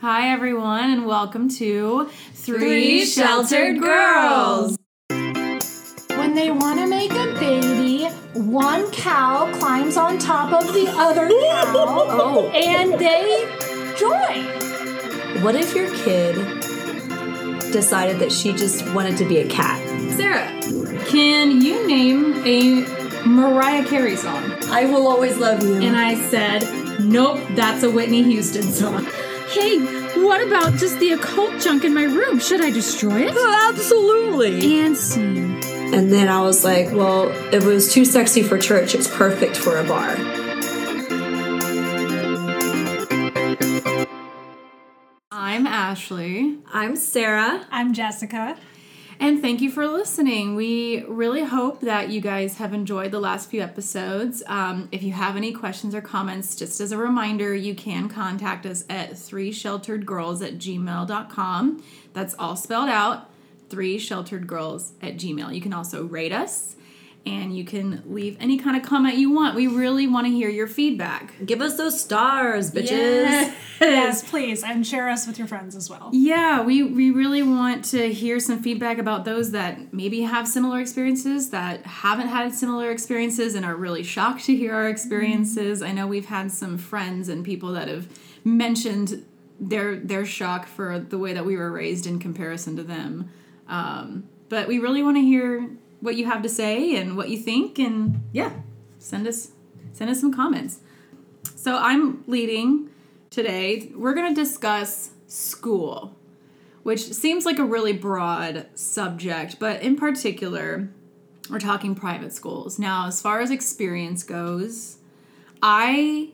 [0.00, 4.76] Hi, everyone, and welcome to Three Sheltered Girls.
[5.08, 11.28] When they want to make a baby, one cow climbs on top of the other
[11.28, 11.72] cow
[12.10, 15.42] Oh, and they join.
[15.42, 16.34] what if your kid
[17.72, 19.80] decided that she just wanted to be a cat?
[20.14, 20.46] Sarah.
[21.06, 22.84] Can you name a
[23.26, 24.52] Mariah Carey song?
[24.66, 25.74] I will always love you.
[25.80, 26.62] And I said,
[27.00, 29.06] Nope, that's a Whitney Houston song.
[29.50, 29.78] Hey,
[30.22, 32.38] what about just the occult junk in my room?
[32.38, 33.34] Should I destroy it?
[33.70, 34.80] Absolutely.
[34.80, 35.60] And scene.
[35.94, 39.56] And then I was like, well, if it was too sexy for church, it's perfect
[39.56, 40.16] for a bar.
[45.32, 47.66] I'm Ashley, I'm Sarah.
[47.70, 48.54] I'm Jessica.
[49.20, 50.54] And thank you for listening.
[50.54, 54.42] We really hope that you guys have enjoyed the last few episodes.
[54.46, 58.64] Um, if you have any questions or comments, just as a reminder, you can contact
[58.64, 61.82] us at three sheltered girls at gmail.com.
[62.12, 63.30] That's all spelled out
[63.68, 65.54] three sheltered girls at gmail.
[65.54, 66.76] You can also rate us
[67.30, 69.54] and you can leave any kind of comment you want.
[69.54, 71.34] We really want to hear your feedback.
[71.44, 73.54] Give us those stars, bitches.
[73.80, 76.10] Yes, please, and share us with your friends as well.
[76.12, 80.80] Yeah, we, we really want to hear some feedback about those that maybe have similar
[80.80, 85.80] experiences, that haven't had similar experiences, and are really shocked to hear our experiences.
[85.80, 88.08] I know we've had some friends and people that have
[88.44, 89.24] mentioned
[89.60, 93.30] their their shock for the way that we were raised in comparison to them.
[93.68, 95.68] Um, but we really want to hear
[96.00, 98.52] what you have to say and what you think, and yeah,
[98.98, 99.52] send us
[99.92, 100.80] send us some comments.
[101.56, 102.90] So I'm leading
[103.30, 103.90] today.
[103.94, 106.16] We're going to discuss school,
[106.82, 110.88] which seems like a really broad subject, but in particular,
[111.50, 112.78] we're talking private schools.
[112.78, 114.98] Now, as far as experience goes,
[115.62, 116.30] I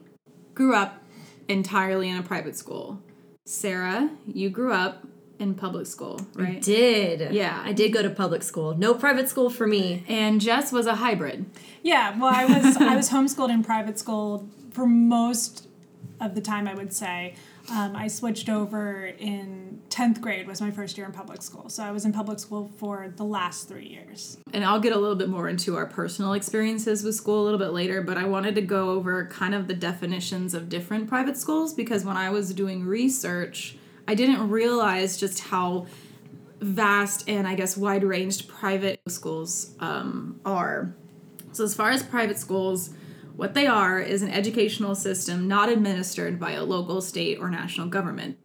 [0.55, 1.03] grew up
[1.49, 3.01] entirely in a private school.
[3.47, 5.07] Sarah, you grew up
[5.39, 6.61] in public school, right?
[6.63, 7.33] Did.
[7.33, 7.61] Yeah.
[7.65, 8.77] I did go to public school.
[8.77, 10.05] No private school for me.
[10.09, 11.47] And Jess was a hybrid.
[11.83, 15.69] Yeah, well, I was I was homeschooled in private school for most
[16.21, 16.69] of the time.
[16.69, 17.35] I would say
[17.71, 21.83] um, I switched over in tenth grade was my first year in public school, so
[21.83, 24.39] I was in public school for the last three years.
[24.53, 27.59] and I'll get a little bit more into our personal experiences with school a little
[27.59, 31.37] bit later, but I wanted to go over kind of the definitions of different private
[31.37, 33.77] schools because when I was doing research,
[34.07, 35.87] I didn't realize just how
[36.61, 40.95] vast and I guess wide ranged private schools um, are.
[41.53, 42.91] So, as far as private schools,
[43.37, 47.89] what they are is an educational system not administered by a local, state, or national
[47.89, 48.39] government.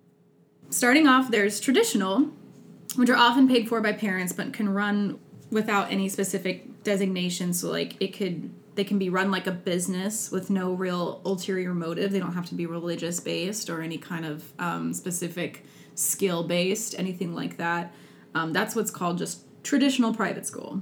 [0.69, 2.29] Starting off, there's traditional,
[2.95, 5.19] which are often paid for by parents but can run
[5.51, 10.31] without any specific designation so like it could they can be run like a business
[10.31, 14.25] with no real ulterior motive they don't have to be religious based or any kind
[14.25, 17.93] of um, specific skill based anything like that
[18.35, 20.81] um, that's what's called just traditional private school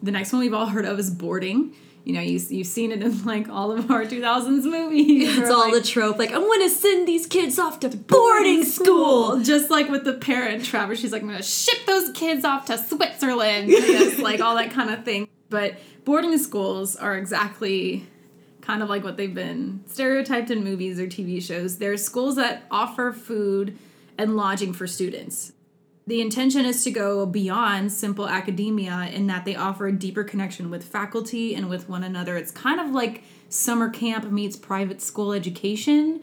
[0.00, 1.74] the next one we've all heard of is boarding
[2.04, 5.72] you know you, you've seen it in like all of our 2000s movies It's all
[5.72, 6.18] like, the trope.
[6.18, 9.40] Like, I want to send these kids off to boarding school.
[9.40, 12.76] just like with the parent Travis, she's like, I'm gonna ship those kids off to
[12.76, 15.28] Switzerland, just like all that kind of thing.
[15.48, 18.06] But boarding schools are exactly
[18.60, 21.78] kind of like what they've been stereotyped in movies or TV shows.
[21.78, 23.76] They're schools that offer food
[24.16, 25.52] and lodging for students.
[26.06, 30.70] The intention is to go beyond simple academia in that they offer a deeper connection
[30.70, 32.36] with faculty and with one another.
[32.36, 36.22] It's kind of like summer camp meets private school education.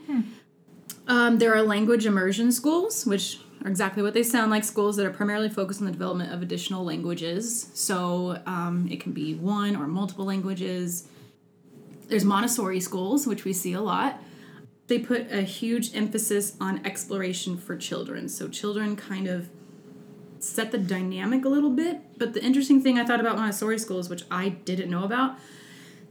[1.07, 5.05] Um, there are language immersion schools, which are exactly what they sound like schools that
[5.05, 7.69] are primarily focused on the development of additional languages.
[7.73, 11.07] So um, it can be one or multiple languages.
[12.07, 14.22] There's Montessori schools, which we see a lot.
[14.88, 18.27] They put a huge emphasis on exploration for children.
[18.27, 19.49] So children kind of
[20.39, 22.01] set the dynamic a little bit.
[22.17, 25.38] But the interesting thing I thought about Montessori schools, which I didn't know about,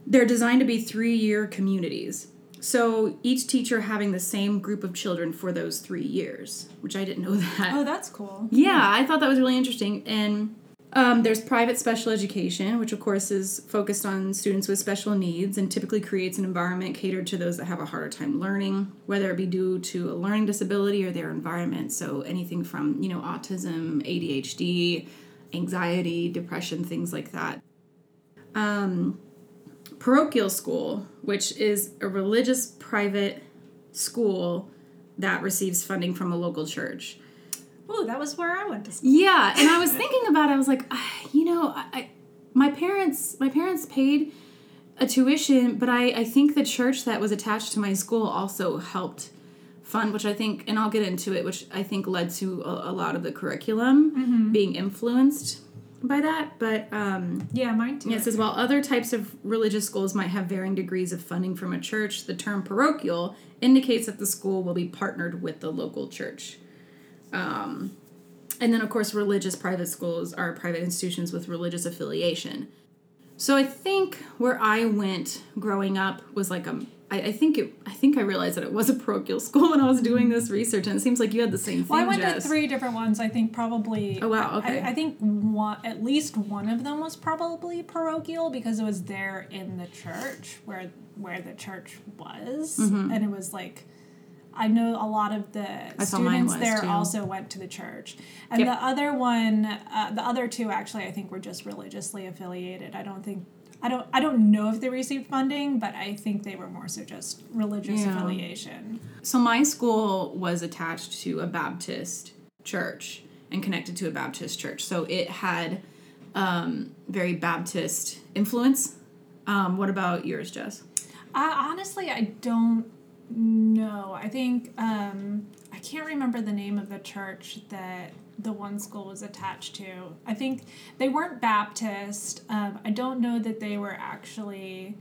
[0.07, 2.27] they're designed to be three year communities.
[2.61, 7.03] So each teacher having the same group of children for those three years, which I
[7.03, 7.73] didn't know that.
[7.73, 8.47] Oh, that's cool.
[8.51, 10.03] Yeah, I thought that was really interesting.
[10.05, 10.55] And
[10.93, 15.57] um, there's private special education, which of course is focused on students with special needs
[15.57, 19.31] and typically creates an environment catered to those that have a harder time learning, whether
[19.31, 21.91] it be due to a learning disability or their environment.
[21.91, 25.07] So anything from, you know, autism, ADHD,
[25.53, 27.61] anxiety, depression, things like that.
[28.53, 29.19] Um,
[30.01, 33.43] parochial school, which is a religious private
[33.91, 34.67] school
[35.19, 37.19] that receives funding from a local church.
[37.87, 39.11] Oh, that was where I went to school.
[39.11, 40.53] Yeah, and I was thinking about it.
[40.53, 42.09] I was like, ah, you know, I,
[42.55, 44.33] my parents my parents paid
[44.97, 48.77] a tuition, but I I think the church that was attached to my school also
[48.77, 49.29] helped
[49.83, 52.89] fund, which I think, and I'll get into it, which I think led to a,
[52.89, 55.61] a lot of the curriculum being influenced
[56.03, 56.59] by that.
[56.59, 58.11] But um, Yeah, mine too.
[58.11, 61.73] it says while other types of religious schools might have varying degrees of funding from
[61.73, 66.07] a church, the term parochial indicates that the school will be partnered with the local
[66.07, 66.57] church.
[67.31, 67.95] Um,
[68.59, 72.67] and then, of course, religious private schools are private institutions with religious affiliation.
[73.37, 76.85] So I think where I went growing up was like a.
[77.11, 77.73] I, I think it.
[77.85, 80.49] I think I realized that it was a parochial school when I was doing this
[80.49, 81.87] research, and it seems like you had the same thing.
[81.89, 82.41] Well, I went Jess.
[82.43, 83.19] to three different ones.
[83.19, 84.21] I think probably.
[84.21, 84.79] Oh, wow, okay.
[84.81, 89.03] I, I think one, at least one of them was probably parochial because it was
[89.03, 93.83] there in the church where where the church was, and it was like.
[94.53, 96.23] I know a lot of the Mm-hmm.
[96.25, 96.87] mine students there too.
[96.89, 98.17] also went to the church,
[98.49, 98.67] and Yep.
[98.67, 102.93] the other one, uh, the other two actually, I think were just religiously affiliated.
[102.93, 103.45] I don't think.
[103.83, 104.05] I don't.
[104.13, 107.41] I don't know if they received funding, but I think they were more so just
[107.53, 108.15] religious Yeah.
[108.15, 108.99] affiliation.
[109.23, 112.33] So my school was attached to a Baptist
[112.63, 114.83] church and connected to a Baptist church.
[114.83, 115.81] So it had
[116.35, 118.95] um, very Baptist influence.
[119.47, 120.83] Um, what about yours, Jess?
[121.33, 122.85] I honestly I don't
[123.29, 124.13] know.
[124.13, 128.11] I think um, I can't remember the name of the church that
[128.43, 130.15] the one school was attached to.
[130.25, 130.63] I think
[130.97, 132.43] they weren't Baptist.
[132.49, 134.97] Um, I don't know that they were actually.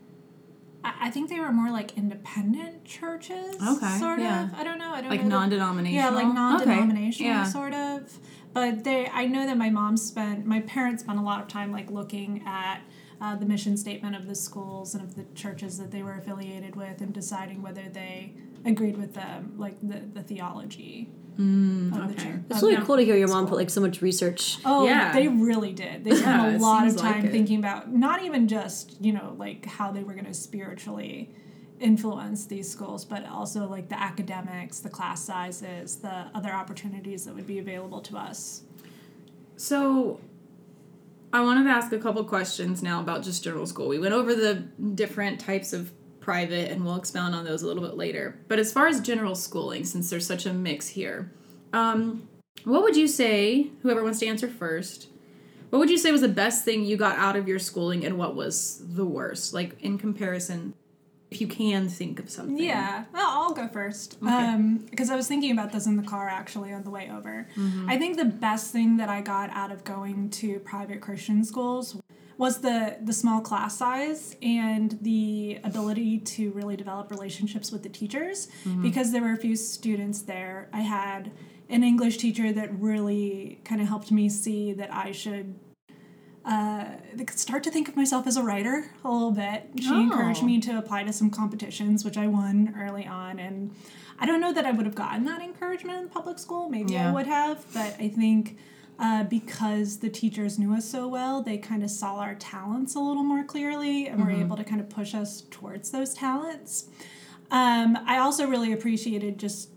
[0.85, 3.57] I I think they were more like independent churches.
[3.63, 4.45] Okay, Sort yeah.
[4.45, 4.55] of.
[4.55, 4.93] I don't know.
[4.93, 5.39] I don't Like know.
[5.41, 5.95] non-denominational.
[5.95, 7.45] yeah, like non-denominational, Okay, yeah.
[7.45, 8.19] sort of.
[8.53, 11.71] But they, I know that my mom spent, my parents spent a lot of time
[11.71, 12.81] like looking at
[13.21, 16.75] uh, the mission statement of the schools and of the churches that they were affiliated
[16.75, 18.33] with, and deciding whether they
[18.65, 21.11] agreed with them, like the the theology
[21.41, 22.35] Mm, okay.
[22.51, 23.51] It's really the cool to hear your mom school.
[23.51, 24.59] put like so much research.
[24.65, 25.13] Oh, Yeah.
[25.13, 26.05] they really did.
[26.05, 29.13] They spent Yeah, a lot of seems like time thinking about not even just, you
[29.13, 31.31] know, like how they were going to spiritually
[31.79, 37.35] influence these schools, but also like the academics, the class sizes, the other opportunities that
[37.35, 38.63] would be available to us.
[39.57, 40.21] So
[41.33, 43.89] I wanted to ask a couple questions now about just general school.
[43.89, 44.55] We went over the
[44.95, 45.91] different types of
[46.31, 48.39] private and we'll expound on those a little bit later.
[48.47, 51.33] But as far as general schooling, since there's such a mix here,
[51.73, 52.29] um,
[52.63, 55.09] what would you say, whoever wants to answer first,
[55.71, 58.17] what would you say was the best thing you got out of your schooling and
[58.17, 59.53] what was the worst?
[59.53, 60.75] Like in comparison,
[61.33, 62.59] if you can think of something.
[62.59, 66.73] Yeah, well, I'll go first because I was thinking about this in the car actually
[66.73, 67.49] on the way over.
[67.89, 72.00] I think the best thing that I got out of going to private Christian schools
[72.45, 77.89] was the the small class size and the ability to really develop relationships with the
[78.03, 78.49] teachers
[78.87, 80.57] because there were a few students there.
[80.73, 81.23] I had
[81.69, 85.49] an English teacher that really kind of helped me see that I should
[86.45, 86.85] uh,
[87.37, 89.59] start to think of myself as a writer a little bit.
[89.79, 90.47] She encouraged Oh.
[90.47, 93.39] me to apply to some competitions, which I won early on.
[93.39, 93.73] And
[94.19, 96.71] I don't know that I would have gotten that encouragement in public school.
[96.71, 97.11] Maybe Yeah.
[97.11, 98.57] I would have, but I think
[99.01, 103.01] uh, because the teachers knew us so well, they kind of saw our talents a
[103.01, 106.89] little more clearly and were able to kind of push us towards those talents.
[107.51, 109.71] Um, I also really appreciated just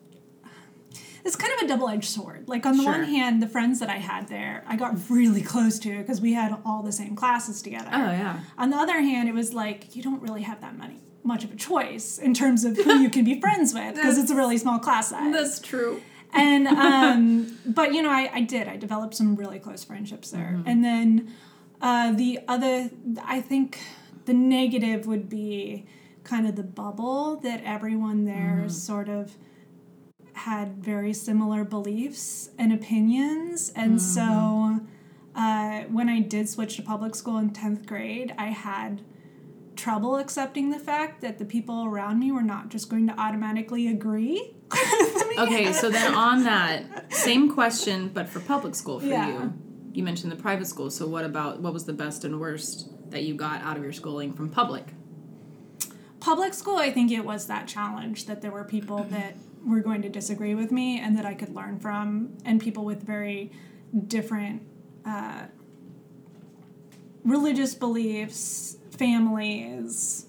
[1.26, 2.50] it's kind of a double-edged sword.
[2.50, 5.80] Like on the one hand, the friends that I had there, I got really close
[5.80, 7.90] to because we had all the same classes together.
[7.94, 8.42] Oh, yeah.
[8.58, 11.54] On the other hand, it was like you don't really have that many much of
[11.54, 14.58] a choice in terms of who you can be friends with because it's a really
[14.58, 15.32] small class size.
[15.32, 16.02] That's true.
[16.34, 18.68] And um, but you know, I, I did.
[18.68, 21.34] I developed some really close friendships there, and then
[21.82, 22.90] uh, the other,
[23.24, 23.80] I think,
[24.26, 25.86] the negative would be
[26.24, 29.36] kind of the bubble that everyone there sort of
[30.34, 34.80] had very similar beliefs and opinions, and so
[35.36, 39.02] uh, when I did switch to public school in tenth grade, I had
[39.76, 43.88] trouble accepting the fact that the people around me were not just going to automatically
[43.88, 44.54] agree.
[45.36, 49.28] Okay, so then on that same question, but for public school for Yeah.
[49.28, 49.54] you,
[49.92, 50.92] you mentioned the private school.
[50.92, 53.94] So what about what was the best and worst that you got out of your
[53.94, 54.86] schooling from public?
[56.20, 60.02] public school, I think it was that challenge that there were people that were going
[60.04, 63.52] to disagree with me and that I could learn from, and people with very
[64.08, 64.62] different
[65.06, 65.44] uh,
[67.24, 70.26] religious beliefs, families,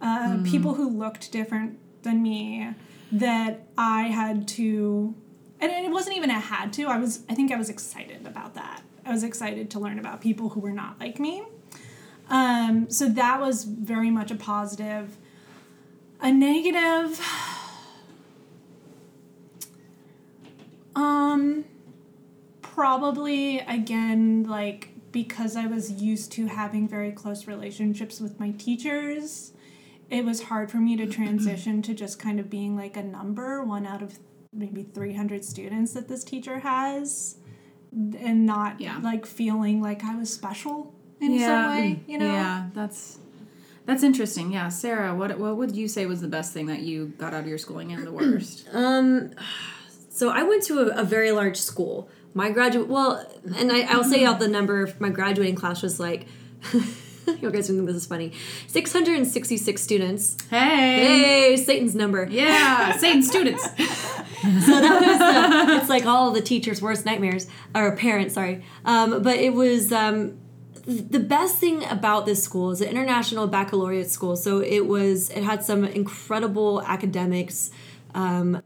[0.00, 2.70] uh, people who looked different than me
[3.12, 5.14] that I had to,
[5.60, 6.86] and it wasn't even a had to.
[6.86, 8.82] I was, I think I was excited about that.
[9.06, 11.44] I was excited to learn about people who were not like me.
[12.28, 15.16] Um, so that was very much a positive.
[16.20, 17.20] A negative.
[20.96, 21.64] Um,
[22.62, 29.52] probably again, like because I was used to having very close relationships with my teachers,
[30.10, 33.62] it was hard for me to transition to just kind of being like a number,
[33.62, 34.18] one out of
[34.52, 37.36] maybe 300 students that this teacher has,
[37.92, 38.98] and not Yeah.
[39.02, 42.26] like feeling like I was special in some way, you know?
[42.32, 43.18] Yeah, that's
[43.86, 44.50] that's interesting.
[44.52, 47.42] Yeah, Sarah, what what would you say was the best thing that you got out
[47.42, 48.66] of your schooling and the worst?
[48.72, 49.30] Um,
[50.10, 52.08] so I went to a, a very large school.
[52.34, 53.24] My graduate, well,
[53.56, 54.92] and I, I'll say out the number.
[54.98, 56.26] My graduating class was like,
[56.72, 58.32] you guys think this is funny,
[58.66, 60.36] six hundred and sixty-six students.
[60.50, 61.46] hey.
[61.48, 62.26] Hey, Satan's number.
[62.30, 63.62] Yeah, Satan students.
[63.62, 65.18] So that was
[65.68, 68.64] the, it's like all the teachers' worst nightmares or parents, sorry.
[68.84, 70.38] Um, but it was um,
[70.86, 74.36] the best thing about this school is an international baccalaureate school.
[74.36, 77.70] So it was it had some incredible academics.
[78.14, 78.62] Um,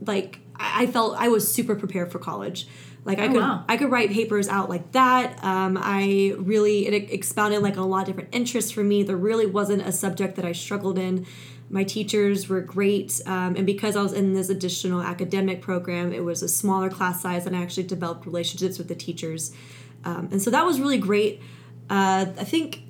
[0.00, 2.66] like I felt I was super prepared for college.
[3.04, 3.64] Like I could wow.
[3.68, 5.42] I could write papers out like that.
[5.44, 9.02] Um, I really it expounded like a lot of different interests for me.
[9.02, 11.26] There really wasn't a subject that I struggled in.
[11.68, 16.24] My teachers were great, um, and because I was in this additional academic program, it
[16.24, 19.52] was a smaller class size, and I actually developed relationships with the teachers,
[20.04, 21.42] um, and so that was really great.
[21.90, 22.84] Uh, I think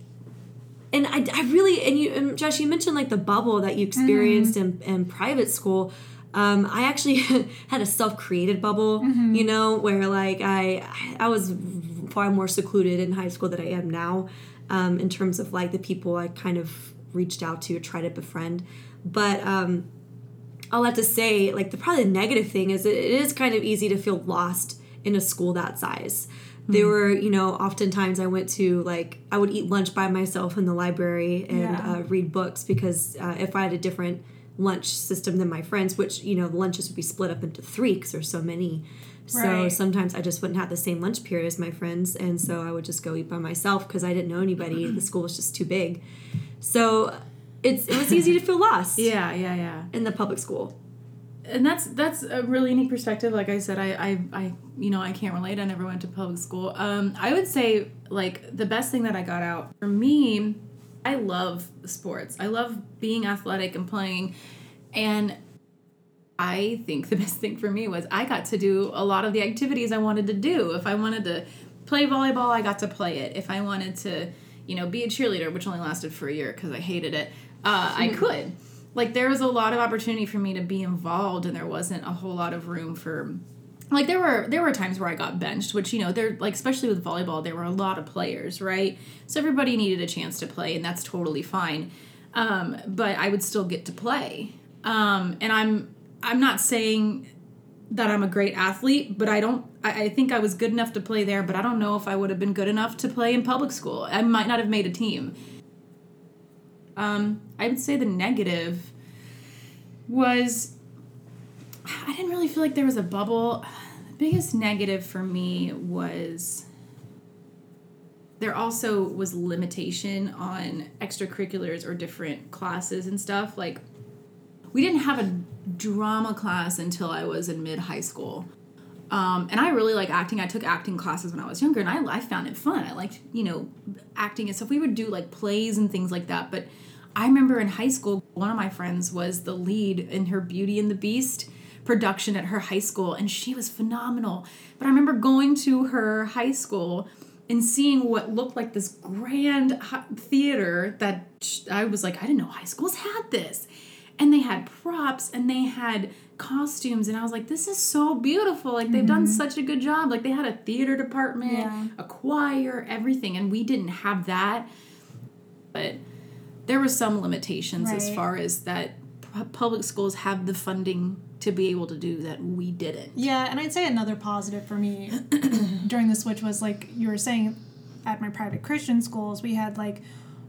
[0.92, 3.84] and I, I really and you and Josh you mentioned like the bubble that you
[3.84, 5.92] experienced in, in private school
[6.34, 7.16] um, I actually
[7.68, 9.02] had a self-created bubble
[9.38, 10.82] you know where like I
[11.18, 11.54] I was
[12.10, 14.28] far more secluded in high school than I am now
[14.70, 16.70] um, in terms of like the people I kind of
[17.12, 18.64] reached out to or try to befriend
[19.04, 19.84] but um,
[20.72, 23.62] I'll have to say, like the probably the negative thing is it, is kind of
[23.62, 26.26] easy to feel lost in a school that size.
[26.66, 30.56] There were, you know, oftentimes I went to like I would eat lunch by myself
[30.56, 31.92] in the library and Yeah.
[31.92, 34.24] uh, read books because uh, if I had a different
[34.58, 37.60] lunch system than my friends, which you know the lunches would be split up into
[37.62, 38.82] three because there's so many.
[39.26, 39.72] So Right.
[39.72, 42.70] sometimes I just wouldn't have the same lunch period as my friends, and so I
[42.72, 44.90] would just go eat by myself because I didn't know anybody.
[44.90, 46.02] the school was just too big.
[46.60, 47.14] So
[47.62, 49.84] it's it was easy to feel lost Yeah, yeah, yeah.
[49.92, 50.78] in the public school.
[51.46, 54.10] and that's that's a really unique perspective like i said I, I
[54.42, 54.44] i
[54.78, 57.88] you know i can't relate i never went to public school um i would say
[58.08, 60.54] like the best thing that i got out for me
[61.04, 62.36] i love sports.
[62.40, 64.34] I love being athletic and playing.
[64.92, 65.36] And
[66.36, 69.32] i think the best thing for me was i got to do a lot of
[69.32, 70.72] the activities i wanted to do.
[70.72, 71.46] If i wanted to
[71.86, 73.36] play volleyball i got to play it.
[73.36, 74.32] If i wanted to
[74.66, 77.30] you know be a cheerleader which only lasted for a year because i hated it
[77.64, 78.52] uh, i could.
[78.94, 82.04] Like there was a lot of opportunity for me to be involved and there wasn't
[82.04, 83.36] a whole lot of room for
[83.90, 86.54] like there were there were times where I got benched, which you know they're like
[86.54, 88.98] especially with volleyball there were a lot of players, right?
[89.26, 91.90] So everybody needed a chance to play, and that's totally fine.
[92.34, 97.30] Um, but I would still get to play, um, and I'm I'm not saying
[97.90, 99.66] that I'm a great athlete, but I don't.
[99.84, 102.08] I, I think I was good enough to play there, but I don't know if
[102.08, 104.08] I would have been good enough to play in public school.
[104.10, 105.34] I might not have made a team.
[106.96, 108.92] Um, I would say the negative
[110.08, 110.74] was
[111.86, 113.64] I didn't really feel like there was a bubble.
[114.08, 116.66] The biggest negative for me was
[118.40, 123.56] there also was limitation on extracurriculars or different classes and stuff.
[123.56, 123.80] Like
[124.72, 125.32] we didn't have a
[125.76, 128.46] drama class until I was in mid high school.
[129.10, 130.40] Um, and I really like acting.
[130.40, 132.84] I took acting classes when I was younger, and I, I found it fun.
[132.84, 133.68] I liked, you know,
[134.16, 134.70] acting and stuff.
[134.70, 136.50] We would do like plays and things like that.
[136.50, 136.66] But
[137.14, 140.78] I remember in high school, one of my friends was the lead in her Beauty
[140.78, 141.48] and the Beast
[141.84, 144.46] production at her high school, and she was phenomenal.
[144.78, 147.08] But I remember going to her high school
[147.48, 149.78] and seeing what looked like this grand
[150.16, 151.26] theater that
[151.70, 153.68] I was like, I didn't know high schools had this.
[154.18, 158.14] And they had props and they had costumes, and I was like, this is so
[158.14, 158.72] beautiful.
[158.72, 159.32] Like, they've done mm-hmm.
[159.32, 160.10] such a good job.
[160.10, 161.86] Like, they had a theater department, Yeah.
[161.98, 164.68] a choir, everything, and we didn't have that.
[165.72, 165.96] But
[166.66, 168.94] there were some limitations as far as that
[169.52, 173.12] public schools have the funding to be able to do that we didn't.
[173.14, 175.10] Yeah, and I'd say another positive for me
[175.86, 177.56] during the switch was like you were saying
[178.06, 180.00] at my private Christian schools, we had like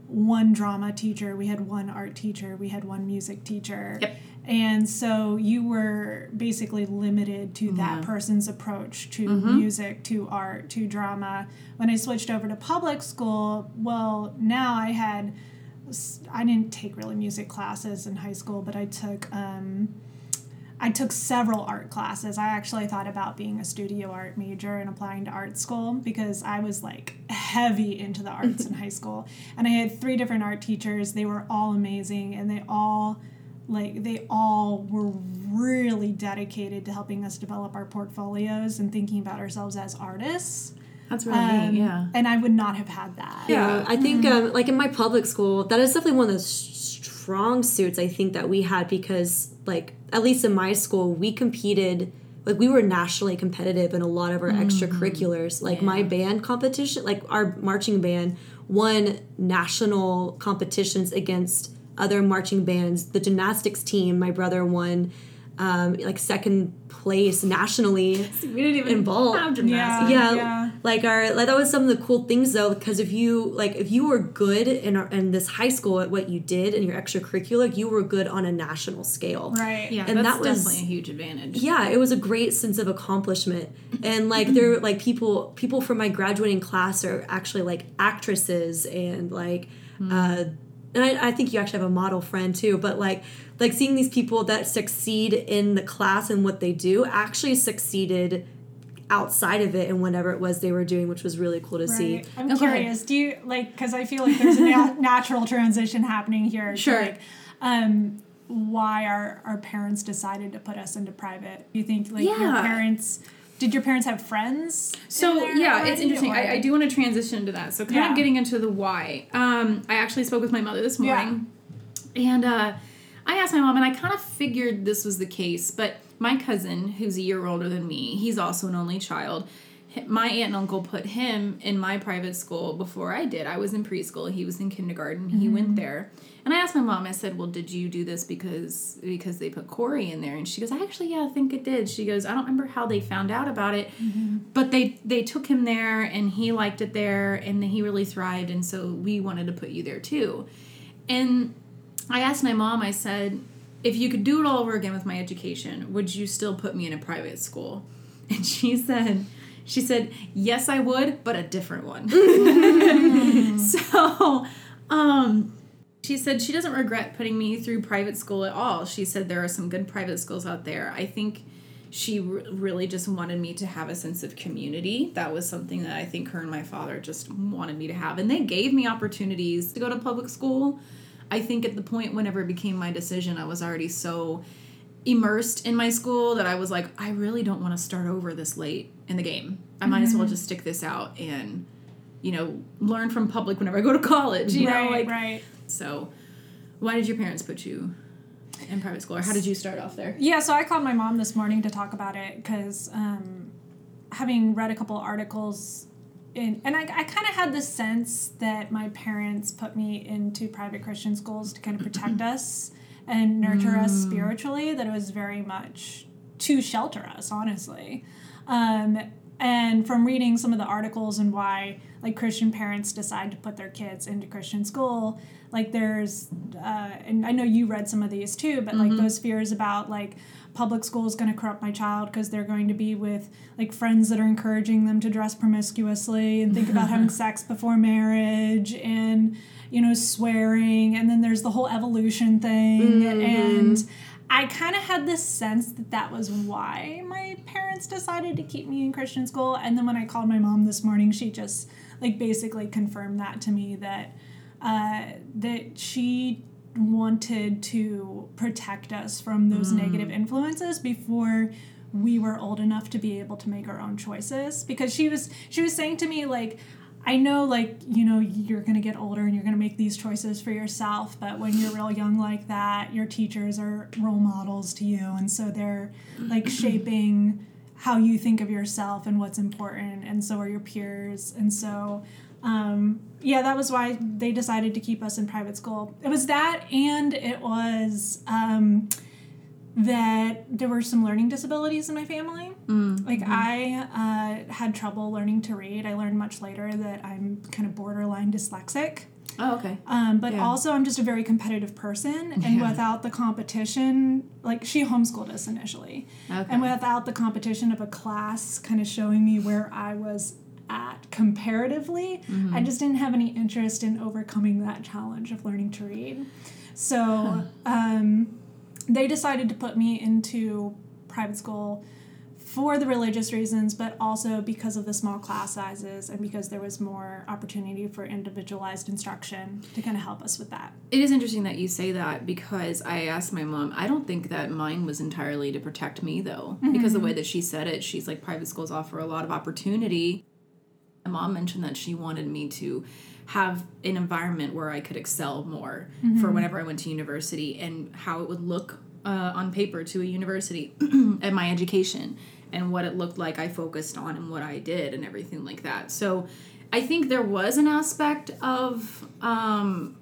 [0.06, 3.98] one drama teacher, we had one art teacher, we had one music teacher.
[4.00, 4.16] Yep.
[4.46, 10.86] And so you were basically limited to that person's approach to music, to art, to
[10.86, 11.48] drama.
[11.76, 15.34] When I switched over to public school, well, now I had
[16.32, 19.94] I didn't take really music classes in high school, but I took um,
[20.78, 22.36] I took several art classes.
[22.36, 26.42] I actually thought about being a studio art major and applying to art school because
[26.42, 29.26] I was like heavy into the arts in high school.
[29.56, 31.14] And I had three different art teachers.
[31.14, 33.20] They were all amazing and they all
[33.68, 35.12] like they all were
[35.50, 40.74] really dedicated to helping us develop our portfolios and thinking about ourselves as artists.
[41.10, 42.06] That's really Um, neat, yeah.
[42.14, 43.46] And I would not have had that.
[43.48, 46.40] Yeah, I think um, like in my public school, that is definitely one of the
[47.26, 51.32] strong suits I think that we had because like at least in my school we
[51.32, 52.12] competed
[52.44, 54.62] like we were nationally competitive in a lot of our mm-hmm.
[54.62, 55.60] extracurriculars.
[55.60, 58.36] Like my band competition, like our marching band
[58.68, 63.06] won national competitions against other marching bands.
[63.06, 65.10] The gymnastics team, my brother won
[65.58, 68.28] um, like second place nationally.
[68.42, 69.38] We didn't even Involved.
[69.38, 70.10] have gymnastics.
[70.10, 70.70] yeah, Yeah.
[70.82, 73.74] like our like that was some of the cool things though because if you like
[73.76, 76.82] if you were good in our, in this high school at what you did in
[76.82, 79.90] your extracurricular you were good on a national scale Right.
[79.90, 81.56] Yeah, And that's that was- definitely a huge advantage.
[81.56, 83.70] yeah it was a great sense of accomplishment
[84.02, 88.84] and like there were like people people from my graduating class are actually like actresses
[88.86, 89.68] and like
[90.10, 90.44] uh
[90.94, 93.22] and I, I think you actually have a model friend too but like
[93.58, 98.46] like seeing these people that succeed in the class and what they do actually succeeded
[99.08, 101.86] outside of it and whatever it was they were doing which was really cool to
[101.86, 103.02] see I'm Oh, curious.
[103.02, 106.72] Do you like because I feel like there's a na- natural transition happening here.
[106.72, 107.00] to, Sure.
[107.02, 107.20] Like,
[107.60, 111.66] um, why our our parents decided to put us into private?
[111.72, 113.20] You think like your parents?
[113.58, 114.92] Did your parents have friends?
[115.08, 116.30] So there yeah, already, it's interesting.
[116.32, 117.72] or- I, I do want to transition into that.
[117.74, 118.10] So kind Yeah.
[118.10, 119.28] of getting into the why.
[119.32, 121.46] Um, I actually spoke with my mother this morning,
[122.14, 122.74] and uh,
[123.26, 125.70] I asked my mom, and I kind of figured this was the case.
[125.70, 129.48] But my cousin, who's a year older than me, he's also an only child.
[130.06, 133.46] My aunt and uncle put him in my private school before I did.
[133.46, 134.30] I was in preschool.
[134.30, 135.30] He was in kindergarten.
[135.30, 135.76] He went mm-hmm.
[135.76, 136.10] there,
[136.44, 137.06] and I asked my mom.
[137.06, 140.46] I said, "Well, did you do this because because they put Corey in there?" And
[140.46, 143.00] she goes, "Actually, yeah, I think it did." She goes, "I don't remember how they
[143.00, 144.38] found out about it, mm-hmm.
[144.52, 148.04] but they they took him there, and he liked it there, and then he really
[148.04, 150.46] thrived, and so we wanted to put you there too."
[151.08, 151.54] And
[152.10, 152.82] I asked my mom.
[152.82, 153.40] I said,
[153.82, 156.74] "If you could do it all over again with my education, would you still put
[156.74, 157.84] me in a private school?"
[158.30, 159.26] And she said.
[159.68, 162.08] She said, "Yes, I would, but a different one."
[163.58, 164.46] so,
[164.88, 165.52] um,
[166.04, 168.84] she said she doesn't regret putting me through private school at all.
[168.84, 170.94] She said there are some good private schools out there.
[170.96, 171.42] I think
[171.90, 175.10] she r- really just wanted me to have a sense of community.
[175.14, 178.18] That was something that I think her and my father just wanted me to have.
[178.18, 180.78] And they gave me opportunities to go to public school.
[181.30, 184.44] I think at the point whenever it became my decision, I was already so
[185.04, 188.34] immersed in my school that I was like, I really don't want to start over
[188.34, 189.58] this late in the game.
[189.80, 191.66] I might as well just stick this out and,
[192.22, 194.54] you know, learn from public whenever I go to college.
[194.54, 195.44] You right, know, like right.
[195.66, 196.12] so,
[196.80, 197.94] why did your parents put you
[198.68, 200.16] in private school, or how did you start off there?
[200.18, 203.50] Yeah, so I called my mom this morning to talk about it because um,
[204.12, 205.86] having read a couple articles
[206.36, 210.48] in, and I, I kind of had the sense that my parents put me into
[210.48, 212.72] private Christian schools to kind of protect us
[213.06, 216.06] and nurture us spiritually, that it was very much
[216.38, 218.04] to shelter us, honestly.
[218.46, 218.98] Um,
[219.38, 223.56] and from reading some of the articles and why like Christian parents decide to put
[223.56, 225.20] their kids into Christian school,
[225.56, 226.28] like there's,
[226.62, 229.88] uh, and I know you read some of these too, but like those fears about
[229.88, 230.16] like
[230.52, 233.72] public school is going to corrupt my child because they're going to be with like
[233.72, 238.74] friends that are encouraging them to dress promiscuously and think about having sex before marriage
[238.74, 239.34] and
[239.70, 243.02] you know swearing and then there's the whole evolution thing.
[243.06, 243.88] And
[244.28, 248.68] I kind of had this sense that that was why my parents decided to keep
[248.68, 249.56] me in Christian school.
[249.56, 251.70] And then when I called my mom this morning, she just
[252.02, 254.12] like basically confirmed that to me that
[254.62, 256.44] uh, that she
[256.76, 261.50] wanted to protect us from those negative influences before
[261.92, 265.30] we were old enough to be able to make our own choices because she was
[265.48, 266.58] she was saying to me like
[267.08, 269.76] I know, like, you know, you're going to get older and you're going to make
[269.76, 274.18] these choices for yourself, but when you're real young like that, your teachers are role
[274.18, 275.14] models to you.
[275.16, 280.02] And so they're like shaping how you think of yourself and what's important.
[280.04, 281.32] And so are your peers.
[281.38, 282.02] And so,
[282.42, 285.94] um, yeah, that was why they decided to keep us in private school.
[286.02, 288.88] It was that, and it was um,
[289.76, 292.52] that there were some learning disabilities in my family.
[293.04, 295.86] Like I uh, had trouble learning to read.
[295.86, 299.04] I learned much later that I'm kind of borderline dyslexic.
[299.38, 299.76] Oh, okay.
[299.86, 300.42] Um, but Yeah.
[300.46, 302.70] also, I'm just a very competitive person, and Yeah.
[302.70, 306.46] without the competition, like she homeschooled us initially, Okay.
[306.48, 310.34] and without the competition of a class kind of showing me where I was
[310.68, 312.54] at comparatively, Mm-hmm.
[312.54, 316.26] I just didn't have any interest in overcoming that challenge of learning to read.
[316.74, 318.38] So um,
[318.88, 320.74] they decided to put me into
[321.08, 321.84] private school
[322.38, 326.60] for the religious reasons, but also because of the small class sizes and because there
[326.60, 330.72] was more opportunity for individualized instruction to kind of help us with that.
[330.90, 333.72] It is interesting that you say that because I asked my mom.
[333.76, 337.26] I don't think that mine was entirely to protect me though, because the way that
[337.26, 340.24] she said it, she's like private schools offer a lot of opportunity.
[341.06, 342.84] My mom mentioned that she wanted me to
[343.26, 345.88] have an environment where I could excel more
[346.20, 350.02] for whenever I went to university and how it would look uh, on paper to
[350.02, 350.74] a university
[351.22, 352.18] at my education
[352.52, 355.62] and what it looked like I focused on and what I did and everything like
[355.62, 355.90] that.
[355.90, 356.28] So
[356.72, 359.96] I think there was an aspect of um,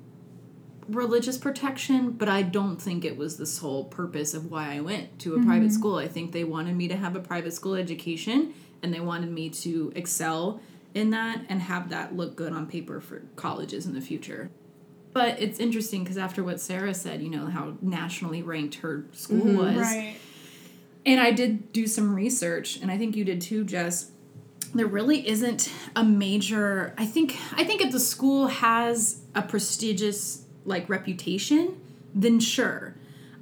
[0.88, 5.18] religious protection, but I don't think it was the sole purpose of why I went
[5.20, 5.96] to a private school.
[5.96, 9.48] I think they wanted me to have a private school education and they wanted me
[9.48, 10.60] to excel
[10.94, 14.50] in that and have that look good on paper for colleges in the future.
[15.12, 19.54] But it's interesting because after what Sarah said, you know, how nationally ranked her school
[19.54, 19.76] was.
[19.76, 20.16] Right.
[21.06, 24.10] And I did do some research, and I think you did too, Jess.
[24.74, 26.94] There really isn't a major.
[26.96, 27.36] I think.
[27.52, 31.80] I think if the school has a prestigious like reputation,
[32.14, 32.96] then sure.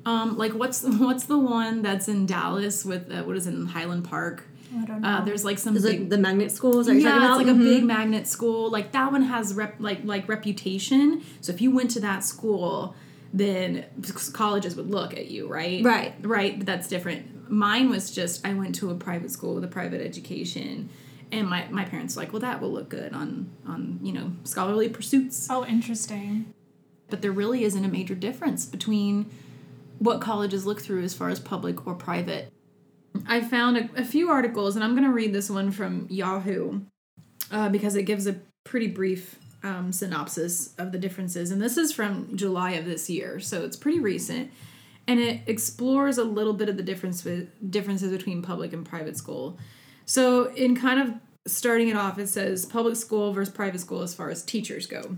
[0.05, 3.67] Um, like what's what's the one that's in Dallas with uh, what is it in
[3.67, 4.45] Highland Park?
[4.81, 5.09] I don't know.
[5.09, 6.89] Uh, there's like some Is big it the magnet schools?
[6.89, 7.41] Are yeah, talking about?
[7.41, 7.65] it's like a Mhm.
[7.65, 8.71] big magnet school.
[8.71, 11.23] Like that one has rep like like reputation.
[11.41, 12.95] So if you went to that school,
[13.33, 13.85] then
[14.33, 15.83] colleges would look at you, right?
[15.85, 16.15] Right.
[16.23, 16.59] Right.
[16.59, 17.51] But that's different.
[17.51, 20.89] Mine was just I went to a private school with a private education,
[21.31, 24.33] and my my parents were like, well, that will look good on on you know
[24.45, 25.49] scholarly pursuits.
[25.51, 26.53] oh, interesting.
[27.11, 29.27] But there really isn't a major difference between
[29.99, 32.51] what colleges look through as far as public or private.
[33.27, 36.81] I found a, a few articles, and I'm going to read this one from Yahoo
[37.51, 41.51] uh, because it gives a pretty brief um, synopsis of the differences.
[41.51, 44.51] And this is from July of this year, so it's pretty recent.
[45.07, 49.17] And it explores a little bit of the difference with differences between public and private
[49.17, 49.59] school.
[50.05, 51.15] So, in kind of
[51.47, 55.17] starting it off, it says public school versus private school as far as teachers go.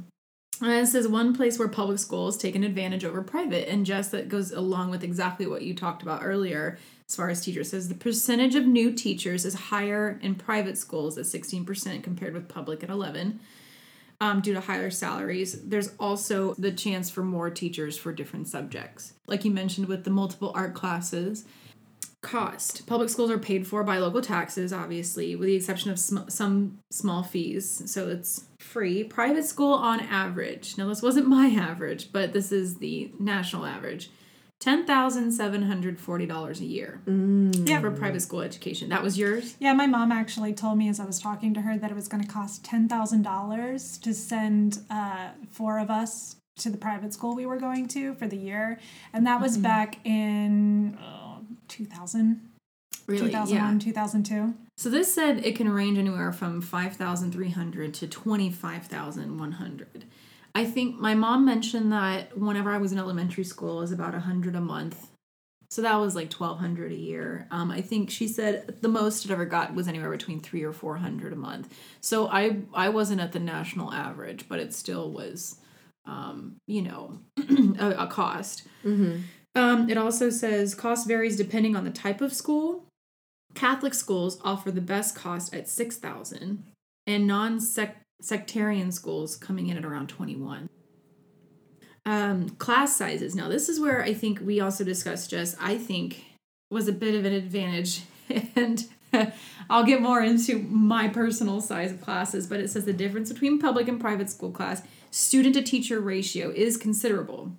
[0.63, 4.11] And it says one place where public schools take an advantage over private, and just
[4.13, 7.71] that goes along with exactly what you talked about earlier as far as teachers.
[7.71, 12.49] Says the percentage of new teachers is higher in private schools at 16% compared with
[12.49, 13.41] public at 11
[14.21, 15.61] um, due to higher salaries.
[15.63, 19.15] There's also the chance for more teachers for different subjects.
[19.27, 21.45] Like you mentioned with the multiple art classes,
[22.25, 22.87] cost.
[22.87, 26.79] Public schools are paid for by local taxes, obviously, with the exception of sm- some
[26.91, 27.83] small fees.
[27.87, 29.05] So it's free.
[29.05, 30.77] Private school on average.
[30.77, 34.11] Now, this wasn't my average, but this is the national average.
[34.61, 37.81] $10,740 a year Yeah.
[37.81, 38.89] for private school education.
[38.89, 39.57] That was yours?
[39.59, 42.09] Yeah, my mom actually told me as I was talking to her that it was
[42.09, 47.13] going to cost ten thousand dollars to send uh, four of us to the private
[47.13, 48.79] school we were going to for the year,
[49.13, 51.39] and that was back in uh,
[51.69, 52.41] 2000,
[53.07, 53.27] Really?
[53.31, 54.55] 2001, 2002.
[54.77, 60.05] So this said it can range anywhere from 5,300 to 25,100.
[60.55, 64.13] I think my mom mentioned that whenever I was in elementary school it was about
[64.13, 65.09] 100 a month.
[65.71, 67.49] So that was like 1200 a year.
[67.51, 70.73] Um, I think she said the most it ever got was anywhere between 3 or
[70.73, 71.77] 400 a month.
[72.01, 75.59] So I I wasn't at the national average, but it still was
[76.07, 77.19] um, you know,
[77.79, 78.63] a, a cost.
[79.55, 82.87] Um, it also says cost varies depending on the type of school.
[83.55, 86.65] Catholic schools offer the best cost at 6000
[87.07, 87.27] and
[88.25, 90.69] non-sectarian schools coming in at around 21.
[92.07, 93.35] Um, class sizes.
[93.35, 96.25] Now, this is where I think we also discussed just I think
[96.71, 98.03] was a bit of an advantage
[98.57, 98.85] and
[99.71, 103.61] I'll get more into my personal size of classes, but it says the difference between
[103.61, 107.53] public and private school class student to teacher ratio is considerable.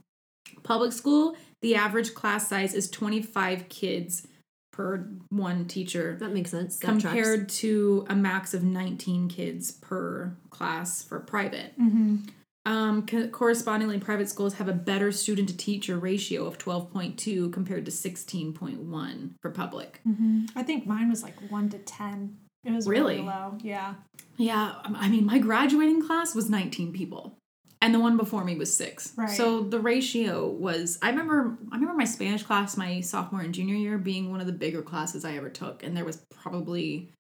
[0.64, 4.28] Public school, the average class size is 25 kids
[4.76, 6.78] per one teacher That makes sense.
[6.80, 7.04] That tracks.
[7.04, 11.74] compared to a max of 19 kids per class for private.
[12.68, 17.86] Um, co- correspondingly, private schools have a better student to teacher ratio of 12.2 compared
[17.86, 20.02] to 16.1 for public.
[20.56, 22.38] I think mine was like one to ten.
[22.64, 23.28] It was really, Really?
[23.28, 23.58] low.
[23.62, 23.94] Yeah.
[24.38, 27.38] Yeah, I mean, my graduating class was 19 people.
[27.86, 29.14] And the one before me was six.
[29.16, 29.30] Right.
[29.30, 33.76] So the ratio was I remember I remember my Spanish class my sophomore and junior
[33.76, 35.84] year being one of the bigger classes I ever took.
[35.84, 37.12] And there was probably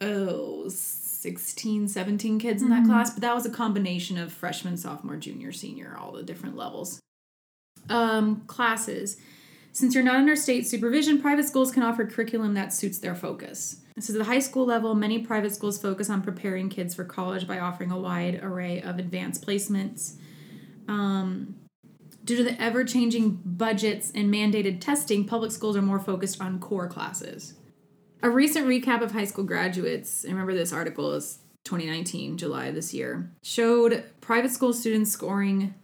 [0.00, 3.10] oh 16, 17 kids in that class.
[3.10, 6.98] But that was a combination of freshman, sophomore, junior, senior, all the different levels.
[7.88, 9.16] Um, classes.
[9.72, 13.80] Since you're not under state supervision, private schools can offer curriculum that suits their focus.
[13.98, 14.94] So, at the high school level.
[14.94, 18.98] Many private schools focus on preparing kids for college by offering a wide array of
[18.98, 20.16] advanced placements.
[20.88, 21.56] Um,
[22.24, 26.58] due to the ever changing budgets and mandated testing, public schools are more focused on
[26.58, 27.54] core classes.
[28.22, 32.92] A recent recap of high school graduates, and remember this article is 2019, July this
[32.92, 35.74] year, showed private school students scoring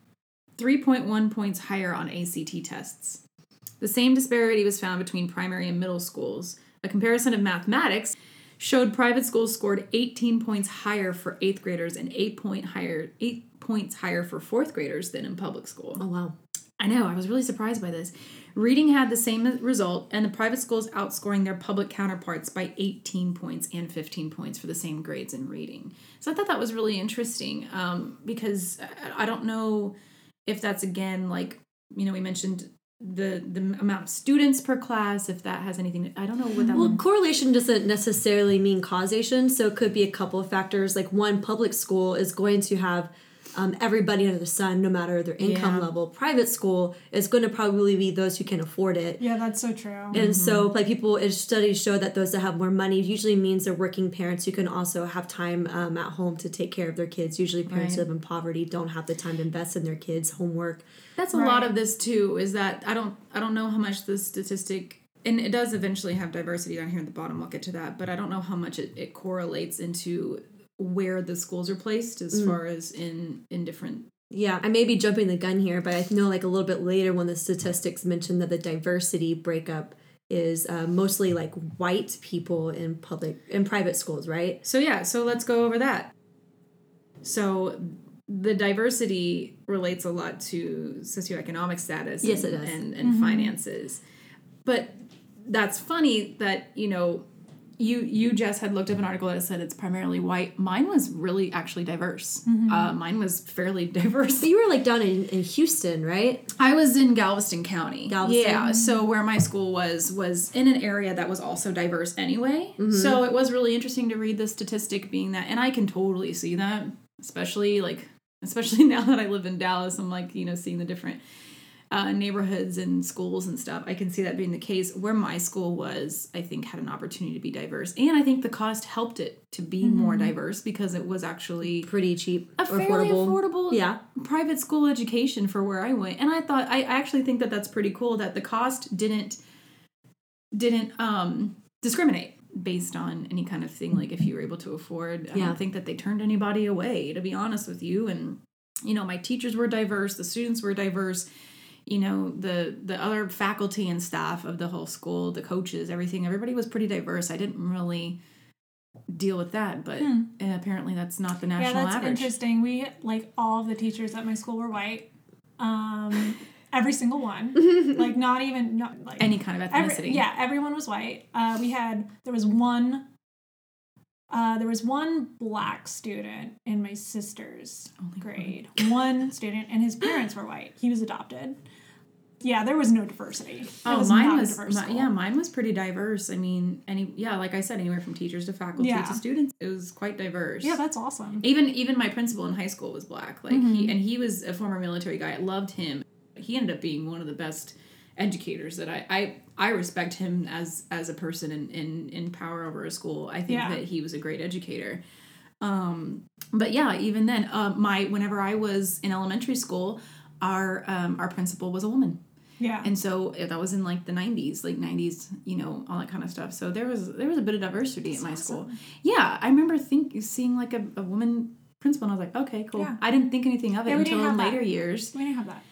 [0.57, 3.28] 3.1 points higher on ACT tests.
[3.81, 6.59] The same disparity was found between primary and middle schools.
[6.83, 8.17] A comparison of mathematics
[8.57, 13.61] showed private schools scored 18 points higher for eighth graders and eight point higher eight
[13.61, 15.97] points higher for fourth graders than in public school.
[16.01, 16.33] Oh wow.
[16.81, 18.13] I know, I was really surprised by this.
[18.55, 23.35] Reading had the same result, and the private schools outscoring their public counterparts by 18
[23.35, 25.93] points and 15 points for the same grades in reading.
[26.21, 29.97] So I thought that was really interesting um, because I- I don't know
[30.47, 31.59] if that's again like
[31.95, 36.05] you know we mentioned the the amount of students per class if that has anything
[36.05, 39.95] to, I don't know what that Well, correlation doesn't necessarily mean causation, so it could
[39.95, 40.97] be a couple of factors.
[40.97, 43.09] Like one, public school is going to have
[43.57, 45.85] um, everybody under the sun, no matter their income Yeah.
[45.87, 46.07] level.
[46.07, 49.21] Private school is going to probably be those who can afford it.
[49.21, 49.91] Yeah, that's so true.
[49.93, 50.33] And Mm-hmm.
[50.33, 54.11] so, like people, studies show that those that have more money usually means they're working
[54.11, 57.39] parents who can also have time um, at home to take care of their kids.
[57.41, 60.33] Usually, parents who live in poverty don't have the time to invest in their kids'
[60.33, 60.83] homework.
[61.17, 62.37] That's a lot of this too.
[62.39, 66.15] Is that I don't I don't know how much the statistic and it does eventually
[66.15, 67.43] have diversity down here at the bottom.
[67.43, 70.43] I'll get to that, but I don't know how much it, it correlates into
[70.79, 74.07] where the schools are placed as far as in in different.
[74.31, 76.83] Yeah, I may be jumping the gun here, but I know like a little bit
[76.83, 79.95] later when the statistics mentioned that the diversity breakup
[80.31, 84.65] is uh, mostly like white people in public in private schools, right?
[84.67, 86.15] So yeah, so let's go over that.
[87.23, 87.81] So
[88.29, 92.23] the diversity relates a lot to socioeconomic status.
[92.23, 92.69] Yes, and, it does.
[92.69, 94.03] and, and finances.
[94.65, 94.91] But
[95.47, 97.25] that's funny that you know
[97.79, 100.59] you you just had looked up an article that said it's primarily white.
[100.59, 102.43] Mine was really actually diverse.
[102.47, 104.41] Uh, mine was fairly diverse.
[104.41, 106.45] But you were like down in, in Houston, right?
[106.59, 108.09] I was in Galveston County.
[108.09, 108.51] Galveston.
[108.51, 108.73] Yeah.
[108.73, 112.75] So where my school was was in an area that was also diverse anyway.
[112.91, 116.33] So it was really interesting to read the statistic being that and I can totally
[116.33, 116.85] see that,
[117.21, 118.09] especially like
[118.43, 121.21] especially now that I live in Dallas, I'm like, you know, seeing the different
[121.91, 123.83] uh, neighborhoods and schools and stuff.
[123.87, 124.95] I can see that being the case.
[124.95, 128.43] Where my school was, I think, had an opportunity to be diverse, and I think
[128.43, 132.67] the cost helped it to be more diverse because it was actually Pretty cheap, a
[132.67, 133.27] fairly affordable.
[133.27, 133.99] affordable Yeah.
[134.25, 136.21] private school education for where I went.
[136.21, 139.39] And I thought I actually think that that's pretty cool that the cost didn't
[140.57, 144.75] didn't um discriminate based on any kind of thing like if you were able to
[144.75, 145.31] afford.
[145.33, 145.47] I Yeah.
[145.47, 148.41] don't think that they turned anybody away to be honest with you and
[148.83, 151.29] you know my teachers were diverse, the students were diverse.
[151.91, 156.27] You know the the other faculty and staff of the whole school, the coaches, everything,
[156.27, 157.31] everybody was pretty diverse.
[157.31, 158.21] I didn't really
[159.17, 162.11] deal with that, but uh, apparently that's not the national yeah, that's average.
[162.19, 162.61] interesting.
[162.63, 165.13] We like all the teachers at my school were white.
[165.59, 166.37] Um,
[166.73, 167.55] every single one.
[167.97, 170.15] like not even not like Any kind of Every- ethnicity.
[170.15, 171.29] yeah, everyone was white.
[171.33, 173.07] Uh, we had there was one.
[174.31, 178.69] Uh, there was one black student in my sister's grade.
[178.89, 180.75] One student, and his parents were white.
[180.79, 181.57] He was adopted.
[182.41, 183.61] Yeah, there was no diversity.
[183.63, 184.95] It Oh, was mine was school.
[184.95, 186.31] yeah, mine was pretty diverse.
[186.31, 189.03] I mean, any yeah, like I said, anywhere from teachers to faculty Yeah.
[189.03, 190.63] to students, it was quite diverse.
[190.65, 191.41] Yeah, that's awesome.
[191.43, 193.43] even even my principal in high school was black.
[193.43, 193.75] Like Mm-hmm.
[193.75, 195.33] he and he was a former military guy.
[195.33, 196.05] I loved him.
[196.37, 197.75] He ended up being one of the best
[198.17, 202.65] educators that I I, I respect him as as a person in, in in power
[202.65, 203.29] over a school.
[203.29, 203.69] I think Yeah.
[203.71, 205.03] that he was a great educator.
[205.61, 206.23] Um,
[206.53, 210.01] but yeah, even then, uh, my whenever I was in elementary school,
[210.41, 212.21] our um, our principal was a woman.
[212.61, 212.83] Yeah.
[212.85, 216.25] And so that was in like the 90s, like 90s, you know, all that kind
[216.25, 216.53] of stuff.
[216.53, 218.69] So there was there was a bit of diversity at my school.
[219.03, 222.65] Yeah, I remember think seeing like a, a woman principal and I was like, okay,
[222.65, 222.81] cool.
[222.81, 222.97] Yeah.
[223.01, 224.45] I didn't think anything of it Yeah, until in have that.
[224.53, 225.13] later years.
[225.15, 225.63] we didn't have that.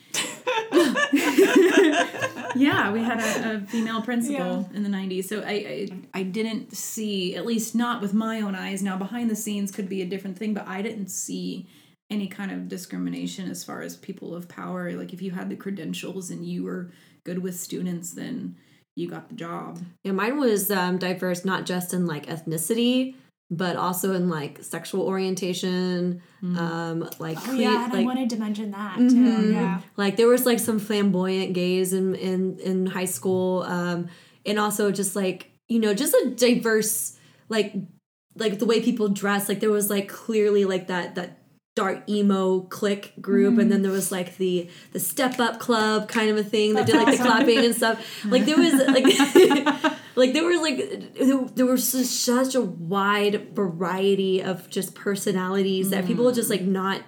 [2.57, 4.77] Yeah, we had a, a female principal Yeah.
[4.77, 5.25] in the 90s.
[5.27, 8.83] So I, I I didn't see, at least not with my own eyes.
[8.83, 11.67] Now behind the scenes could be a different thing, but I didn't see
[12.11, 14.93] any kind of discrimination as far as people of power.
[14.93, 16.91] Like if you had the credentials and you were
[17.25, 18.57] good with students, then
[18.95, 19.81] you got the job.
[20.05, 23.15] Yeah, mine was um, diverse not just in like ethnicity,
[23.51, 26.23] but also in like sexual orientation.
[26.43, 29.09] Um, like Oh cle- yeah, and I wanted to mention that Mm-hmm.
[29.43, 29.53] too.
[29.53, 29.81] Yeah.
[29.97, 34.09] like there was like some flamboyant gays in in in high school, um,
[34.45, 37.75] and also just like you know just a diverse like
[38.37, 39.49] like the way people dress.
[39.49, 41.39] Like there was like clearly like that that
[41.77, 46.31] dark emo clique group and then there was like the the step up club kind
[46.31, 48.25] of a thing that did like the clapping and stuff.
[48.25, 49.05] Like there was like
[50.17, 55.91] like there was like there, there was such, such a wide variety of just personalities
[55.91, 56.35] that people mm.
[56.35, 57.03] just like not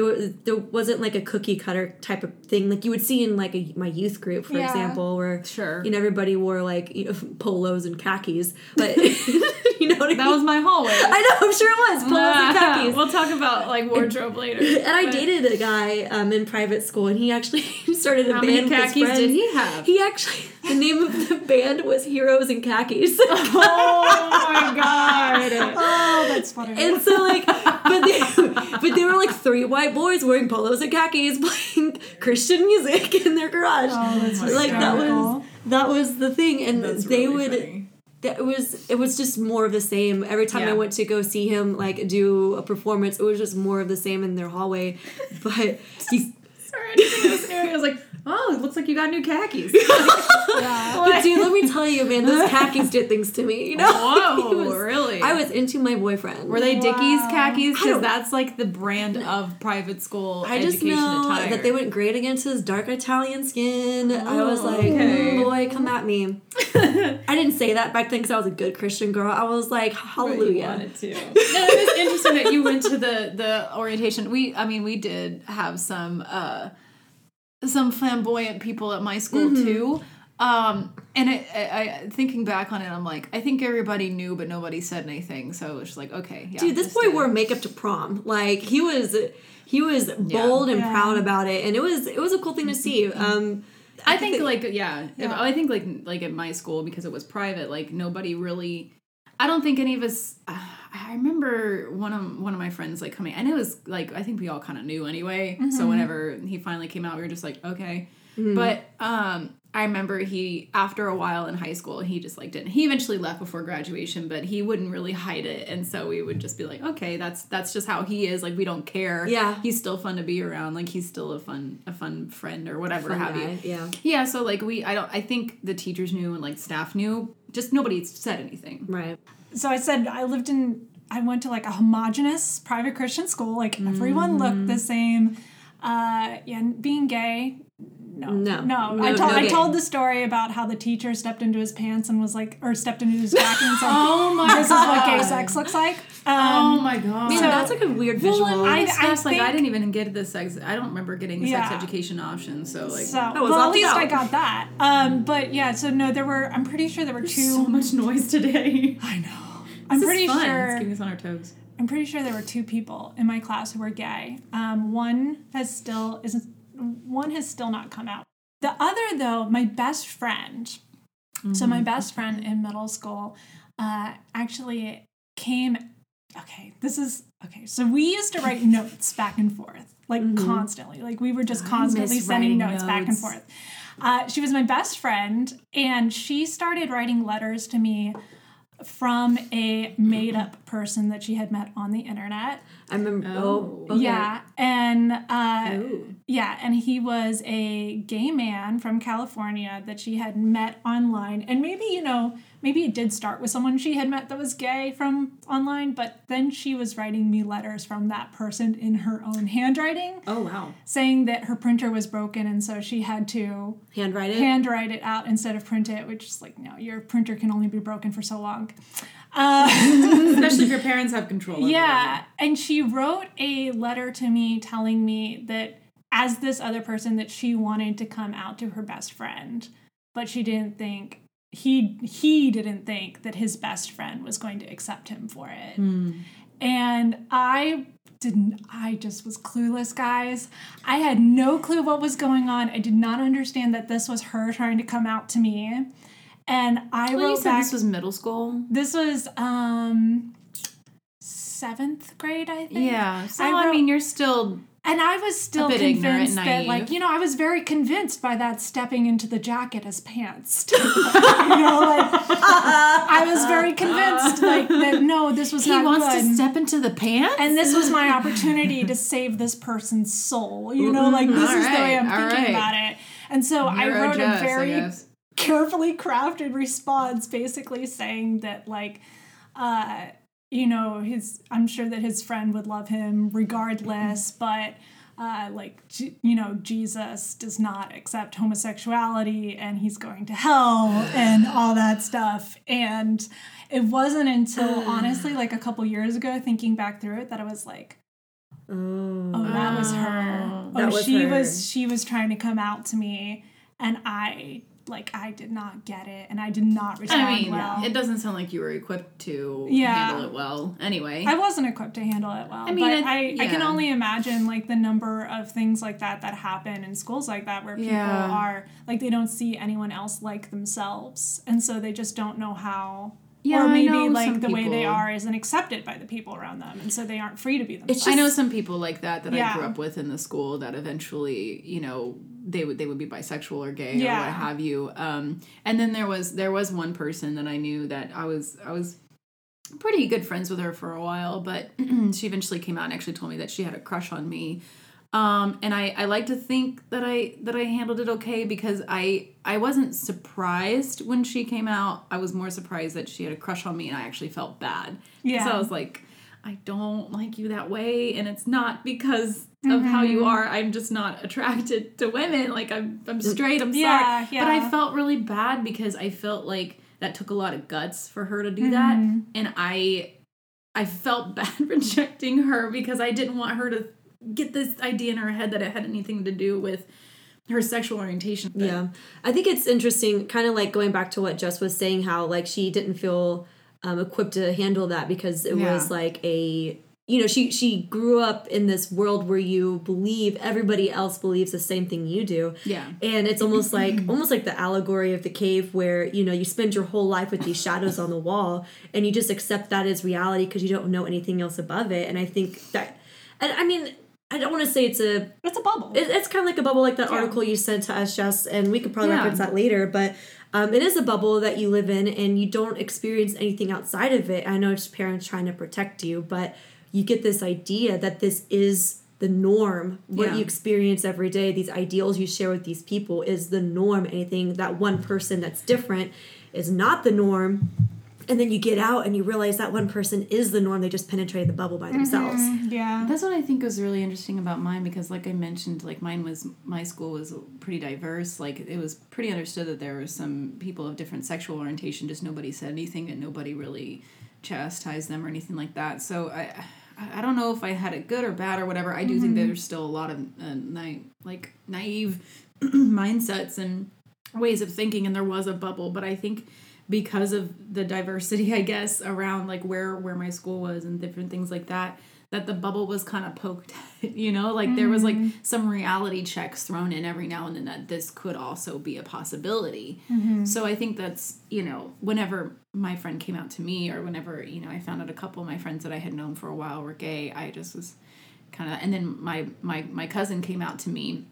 [0.00, 3.22] there was, there wasn't like a cookie cutter type of thing like you would see
[3.22, 4.66] in like a, my youth group for Yeah.
[4.68, 5.82] example where Sure.
[5.84, 8.96] you know everybody wore like you know, polos and khakis but
[9.80, 10.92] you know what I mean That was my hallway.
[10.94, 14.60] I know I'm sure it was polos and khakis we'll talk about like wardrobe later.
[14.60, 17.62] and I dated a guy um, in private school, and he actually
[17.94, 19.84] started a How band many khakis did he have?
[19.86, 23.18] He actually, the name of the band was Heroes in Khakis.
[23.20, 25.52] Oh my god.
[25.76, 26.74] Oh, that's funny.
[26.82, 28.20] and so, like, but they,
[28.80, 33.34] but they were like three white boys wearing polos and khakis, playing Christian music in
[33.34, 33.90] their garage.
[33.92, 37.50] Oh, that's like that was that was the thing, and That's they really would.
[37.58, 37.88] funny.
[38.22, 40.24] that- It was it was just more of the same.
[40.24, 43.56] Every time I went to go see him like do a performance, it was just
[43.56, 44.98] more of the same in their hallway.
[45.42, 45.78] But
[46.10, 46.32] he,
[46.70, 47.70] Sorry, I didn't know scenario.
[47.70, 49.72] I was like, oh, it looks like you got new khakis.
[50.48, 53.70] but dude, let me tell you, man, those khakis did things to me.
[53.70, 55.22] You know, Whoa, was- really?
[55.22, 56.48] I was into my boyfriend.
[56.48, 57.78] Were they Dickies khakis?
[57.80, 61.50] Because that's like the brand of private school I just education know attire.
[61.50, 64.10] that they went great against his dark Italian skin.
[64.12, 65.36] I was like, okay.
[65.36, 66.40] "Mm, boy, come at me.
[66.74, 69.30] I didn't say that back then because I was a good Christian girl.
[69.30, 70.66] I was like, But you hallelujah.
[70.66, 71.12] wanted to.
[71.14, 74.30] no, it was interesting that you went to the the orientation.
[74.30, 76.70] We, I mean, we did have some uh
[77.64, 79.64] some flamboyant people at my school Mm-hmm.
[79.64, 80.00] too.
[80.38, 84.34] Um, and it, I, I thinking back on it, I'm like, I think everybody knew,
[84.36, 85.52] but nobody said anything.
[85.52, 88.22] So it was just like, okay, yeah, Dude, this boy did wore makeup to prom.
[88.24, 89.14] Like he was,
[89.66, 90.90] he was bold and Yeah.
[90.92, 93.04] proud about it, and it was it was a cool thing to see.
[93.04, 93.22] Mm-hmm.
[93.22, 93.64] Um,
[94.06, 95.38] I think like yeah, if- Yeah.
[95.38, 98.94] I think like like at my school because it was private, like nobody really.
[99.38, 100.36] I don't think any of us.
[100.48, 100.58] Uh,
[100.92, 104.22] I remember one of one of my friends like coming, and it was like I
[104.22, 105.58] think we all kind of knew anyway.
[105.70, 108.08] So whenever he finally came out, we were just like okay.
[108.36, 112.68] But um, I remember he after a while in high school, he just like didn't.
[112.68, 116.38] He eventually left before graduation, but he wouldn't really hide it, and so we would
[116.38, 118.42] just be like, okay, that's that's just how he is.
[118.42, 119.26] Like we don't care.
[119.28, 119.60] Yeah.
[119.62, 120.72] he's still fun to be around.
[120.74, 123.70] Like he's still a fun a fun friend or whatever have guy, you.
[123.70, 126.94] yeah, Yeah, so like we, I don't, I think the teachers knew and like staff
[126.94, 127.34] knew.
[127.52, 128.86] Just nobody said anything.
[128.88, 129.18] right.
[129.54, 133.56] So I said I lived in I went to like a homogenous private Christian school.
[133.56, 134.78] Like everyone looked the mm-hmm.
[134.78, 135.36] same.
[135.82, 137.58] Uh, yeah, being gay.
[138.16, 138.60] No, No.
[138.62, 138.94] no.
[138.94, 141.72] No- I told no I told the story about how the teacher stepped into his
[141.72, 144.70] pants and was like, or stepped into his jacket and said, Oh my "This is
[144.72, 147.30] what gay sex looks like." Um, Oh my god.
[147.30, 148.44] Man, So- that's like a weird visual.
[148.66, 150.58] I- Stuff's like I didn't even get the sex.
[150.62, 151.66] I don't remember getting Yeah.
[151.66, 152.70] sex education options.
[152.70, 154.68] So like, So, was well, at opted least I got that.
[154.78, 156.52] Um, but yeah, so no, there were.
[156.52, 157.54] I'm pretty sure there were two.
[157.54, 158.98] so much noise today.
[159.02, 159.64] I know.
[159.88, 160.44] I'm is pretty fun.
[160.44, 160.66] sure.
[160.72, 161.54] It's keeping us on our toes.
[161.80, 164.38] I'm pretty sure there were two people in my class who were gay.
[164.52, 166.44] Um, one has still isn't.
[166.74, 168.24] One has still not come out.
[168.60, 170.70] The other, though, my best friend.
[171.54, 173.34] So my best friend in middle school,
[173.78, 175.78] uh, actually came.
[176.36, 177.64] Okay, this is okay.
[177.64, 181.00] So we used to write notes back and forth, like constantly.
[181.00, 183.42] Like we were just constantly sending writing notes, back and forth.
[184.02, 188.14] Uh, she was my best friend, and she started writing letters to me
[188.84, 192.62] from a made up person that she had met on the internet.
[192.90, 193.28] I remember.
[193.36, 193.94] Oh, Oh.
[193.94, 194.02] okay.
[194.02, 194.40] Yeah.
[194.58, 195.80] And uh,
[196.26, 201.42] yeah, and he was a gay man from California that she had met online.
[201.42, 204.54] And maybe, you know, maybe it did start with someone she had met that was
[204.54, 209.22] gay from online, but then she was writing me letters from that person in her
[209.24, 210.74] own handwriting Oh wow.
[210.84, 214.38] saying that her printer was broken and so she had to Handwrite it.
[214.38, 217.68] handwrite it out instead of print it, which is like, no, your printer can only
[217.68, 218.70] be broken for so long.
[219.32, 219.68] Uh,
[220.34, 221.58] Especially if your parents have control.
[221.58, 225.80] over yeah, and she wrote a letter to me telling me that
[226.12, 229.68] as this other person that she wanted to come out to her best friend,
[230.14, 231.19] but she didn't think
[231.52, 235.78] he he didn't think that his best friend was going to accept him for it.
[236.60, 237.86] And I
[238.20, 240.48] didn't I just was clueless, guys.
[240.84, 242.68] I had no clue what was going on.
[242.70, 245.86] I did not understand that this was her trying to come out to me.
[246.46, 248.62] And I Well, wrote back this was middle school.
[248.70, 250.34] this was um
[251.20, 252.90] seventh grade, I think.
[252.90, 253.26] Yeah.
[253.26, 256.64] So I I, wrote- mean, you're still And I was still bit ignorant, convinced that,
[256.64, 260.66] like, you know, I was very convinced by that stepping into the jacket as pants.
[260.72, 266.06] you know, like, I was very convinced, like, that no, this was he not wants
[266.06, 266.22] good.
[266.22, 267.36] to step into the pants.
[267.38, 270.72] and this was my opportunity to save this person's soul.
[270.72, 272.50] You know, like, this All is the way I'm all thinking right.
[272.50, 272.96] about it.
[273.28, 274.90] And so I wrote Jess, a I very
[275.36, 279.00] carefully crafted response basically saying that like
[279.56, 280.06] uh
[280.50, 284.74] you know his i'm sure that his friend would love him regardless but
[285.18, 285.80] uh like
[286.22, 292.02] you know jesus does not accept homosexuality and he's going to hell and all that
[292.02, 293.28] stuff and
[293.70, 297.44] it wasn't until honestly like a couple years ago thinking back through it that i
[297.44, 297.96] was like
[298.72, 299.32] Oh.
[299.34, 300.70] Oh, that was her.
[300.74, 301.28] That oh, was she her.
[301.28, 303.44] was she was trying to come out to me,
[303.80, 307.50] and I like I did not get it, and I did not respond I mean,
[307.50, 307.82] well.
[307.84, 309.94] it doesn't sound like you were equipped to Yeah.
[309.94, 310.76] handle it well.
[310.80, 312.66] Anyway, I wasn't equipped to handle it well.
[312.68, 316.00] I mean, but it- I, I can only imagine like the number of things like
[316.00, 318.30] that that happen in schools like that where people Yeah.
[318.30, 322.54] are like they don't see anyone else like themselves, and so they just don't know
[322.54, 323.12] how.
[323.42, 326.78] Yeah, or maybe like the way they are isn't accepted by the people around them,
[326.78, 328.06] and so they aren't free to be themselves.
[328.06, 330.74] I know some people like that that I grew up with in the school that
[330.74, 334.92] eventually, you know, they would they would be bisexual or gay or what have you.
[334.96, 338.56] Um, and then there was there was one person that I knew that I was
[338.64, 338.96] I was
[339.78, 341.70] pretty good friends with her for a while, but
[342.12, 344.62] she eventually came out and actually told me that she had a crush on me.
[345.12, 348.80] Um, and I, I like to think that I that I handled it okay because
[348.86, 352.06] I I wasn't surprised when she came out.
[352.10, 354.60] I was more surprised that she had a crush on me and I actually felt
[354.60, 354.98] bad.
[355.22, 355.44] Yeah.
[355.44, 356.04] So I was like,
[356.44, 360.28] I don't like you that way, and it's not because of how you mm-hmm.
[360.28, 360.46] are.
[360.46, 362.52] I'm just not attracted to women.
[362.52, 363.60] Like I'm I'm mm, straight.
[363.60, 364.40] I'm Yeah, sorry.
[364.40, 368.08] But I felt really bad because I felt like that took a lot of guts
[368.08, 369.20] for her to do that, mm-hmm.
[369.34, 370.14] and I
[370.74, 373.88] I felt bad rejecting her because I didn't want her to
[374.34, 376.86] get this idea in her head that it had anything to do with
[377.48, 378.52] her sexual orientation.
[378.54, 378.88] But Yeah.
[379.24, 382.26] I think it's interesting, kind of like going back to what Jess was saying, how
[382.26, 383.46] like she didn't feel
[383.82, 385.72] um, equipped to handle that because it Yeah.
[385.72, 390.36] was like a you know she she grew up in this world where you believe
[390.36, 392.84] everybody else believes the same thing you do Yeah.
[393.02, 396.44] and it's almost like almost like the allegory of the cave where you know you
[396.44, 398.64] spend your whole life with these shadows on the wall
[398.94, 402.08] and you just accept that as reality because you don't know anything else above it
[402.08, 402.96] and i think that
[403.40, 403.92] and i mean
[404.30, 405.90] i don't want to say it's a it's a bubble.
[405.96, 408.46] it, it's kind of like a bubble, like that article you sent to us, Jess,
[408.46, 409.16] and we could probably Yeah.
[409.16, 409.88] reference that later.
[409.88, 410.14] But
[410.52, 414.12] um, it is a bubble that you live in, and you don't experience anything outside
[414.12, 414.46] of it.
[414.48, 416.56] I know it's parents trying to protect you, but
[416.92, 419.98] you get this idea that this is the norm.
[420.08, 420.36] What Yeah.
[420.36, 424.06] you experience every day, these ideals you share with these people, is the norm.
[424.06, 426.10] Anything that one person that's different
[426.52, 427.70] is not the norm.
[428.30, 430.80] And then you get out and you realize that one person is the norm.
[430.80, 432.40] They just penetrated the bubble by themselves.
[432.68, 433.04] yeah.
[433.08, 436.22] That's what I think was really interesting about mine because, like I mentioned, like mine
[436.22, 438.38] was my school was pretty diverse.
[438.38, 442.06] Like it was pretty understood that there were some people of different sexual orientation.
[442.06, 444.02] Just nobody said anything, and nobody really
[444.42, 446.00] chastised them or anything like that.
[446.00, 446.54] So I,
[446.98, 448.94] I I don't know if I had it good or bad or whatever.
[448.94, 452.22] I do think there's still a lot of uh, na- like naive
[452.62, 453.90] mindsets and
[454.34, 455.90] ways of thinking, and there was a bubble.
[455.90, 456.46] But I think
[456.90, 461.30] because of the diversity, I guess, around like where where my school was and different
[461.30, 461.98] things like that,
[462.30, 463.72] that the bubble was kind of poked.
[464.02, 465.38] You know, like there was like mm-hmm.
[465.42, 469.02] some reality checks thrown in every now and then that this could also be a
[469.02, 470.00] possibility.
[470.10, 470.46] Mm-hmm.
[470.46, 474.42] So I think that's you know whenever my friend came out to me or whenever
[474.42, 476.48] you know I found out a couple of my friends that I had known for
[476.48, 477.94] a while were gay, I just was
[478.52, 481.26] kind of and then my my my cousin came out to me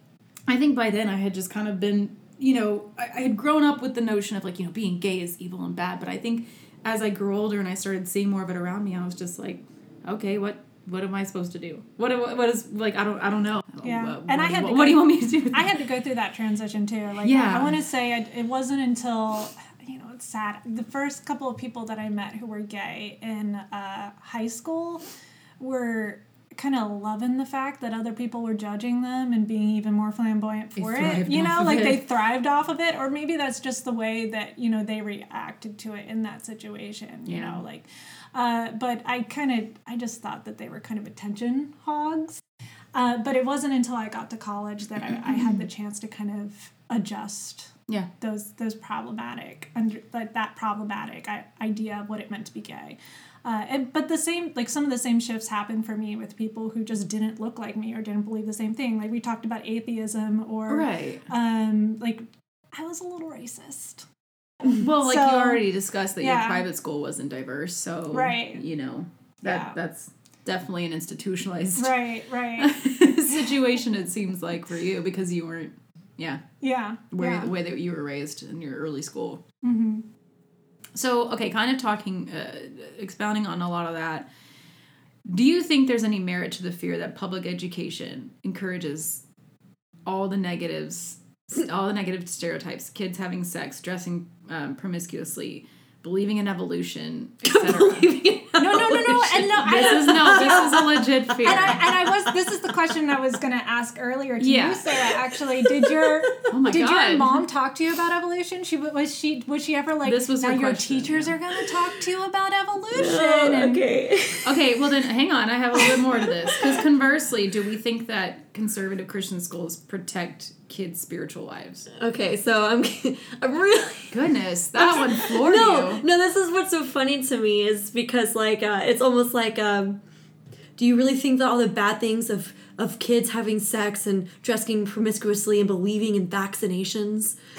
[0.48, 3.36] I think by then I had just kind of been, you know, I, I had
[3.36, 6.01] grown up with the notion of like, you know, being gay is evil and bad.
[6.01, 6.49] But I think
[6.84, 9.14] as I grew older and I started seeing more of it around me, I was
[9.14, 9.62] just like,
[10.07, 11.82] okay, what what am I supposed to do?
[11.97, 13.62] What what is like I don't I don't know.
[13.84, 14.05] Yeah.
[14.05, 15.51] What, And what I had what do you want me to do?
[15.55, 17.12] I had to go through that transition too.
[17.12, 17.59] Like, Yeah.
[17.59, 19.49] I, want to say I, it wasn't until,
[19.86, 20.61] you know, it's sad.
[20.64, 25.03] The first couple of people that I met who were gay in uh, high school
[25.61, 26.20] were
[26.59, 30.11] kind of loving the fact that other people were judging them and being even more
[30.12, 31.28] flamboyant for it.
[31.28, 31.84] You know, like it.
[31.84, 35.00] they thrived off of it, or maybe that's just the way that, you know, they
[35.00, 37.84] reacted to it in that situation, you know, like.
[38.34, 42.42] Uh, but I kind of, I just thought that they were kind of attention hogs.
[42.92, 46.00] Uh, but it wasn't until I got to college that I, I had the chance
[46.00, 48.06] to kind of adjust yeah.
[48.20, 51.26] those those problematic under like that problematic
[51.61, 52.98] idea of what it meant to be gay.
[53.45, 56.36] Uh, and but the same like some of the same shifts happened for me with
[56.36, 58.99] people who just didn't look like me or didn't believe the same thing.
[59.01, 61.20] Like we talked about atheism or Right.
[61.30, 62.20] um like
[62.78, 64.07] I was a little racist.
[64.62, 68.57] Well, like So- you already discussed that your private school wasn't diverse, so Right.
[68.57, 69.07] you know
[69.43, 69.72] that Yeah.
[69.74, 70.11] that's
[70.45, 72.70] definitely an institutionalized Right, right.
[73.16, 73.95] situation.
[73.95, 75.72] It seems like for you because you weren't,
[76.16, 76.97] yeah, Yeah.
[77.11, 77.45] where yeah.
[77.45, 79.47] the way that you were raised in your early school.
[79.64, 80.03] Mhm.
[80.99, 82.59] So, okay, kind of talking, uh,
[82.99, 84.28] expounding on a lot of that.
[85.32, 89.24] Do you think there's any merit to the fear that public education encourages
[90.05, 91.18] all the negatives,
[91.70, 95.66] all the negative stereotypes, kids having sex, dressing um, promiscuously,
[96.03, 97.94] believing in evolution, etc.?
[98.55, 99.22] No, no, no, no.
[99.34, 100.17] and no, I is no,
[100.70, 101.48] this is a legit fear.
[101.48, 104.38] and I, and I was this is the question I was going to ask earlier
[104.38, 104.68] to Yeah.
[104.68, 107.08] you Sarah actually did your Oh my did God.
[107.10, 110.28] your mom talk to you about evolution she was she was she ever like This
[110.28, 111.34] was now your question, teachers yeah.
[111.34, 114.18] are going to talk to you about evolution Oh, and okay.
[114.46, 115.50] Okay, well then, hang on.
[115.50, 116.50] I have a little bit more to this.
[116.56, 121.88] Because conversely, do we think that conservative Christian schools protect kids' spiritual lives?
[122.00, 122.84] Okay, so I'm
[123.42, 126.02] I'm really Goodness, that one floored no you.
[126.02, 126.18] no.
[126.18, 130.00] This is what's so funny to me is because like uh, it's almost like um,
[130.79, 134.29] do you really think that all the bad things of of kids having sex and
[134.43, 137.37] dressing promiscuously and believing in vaccinations?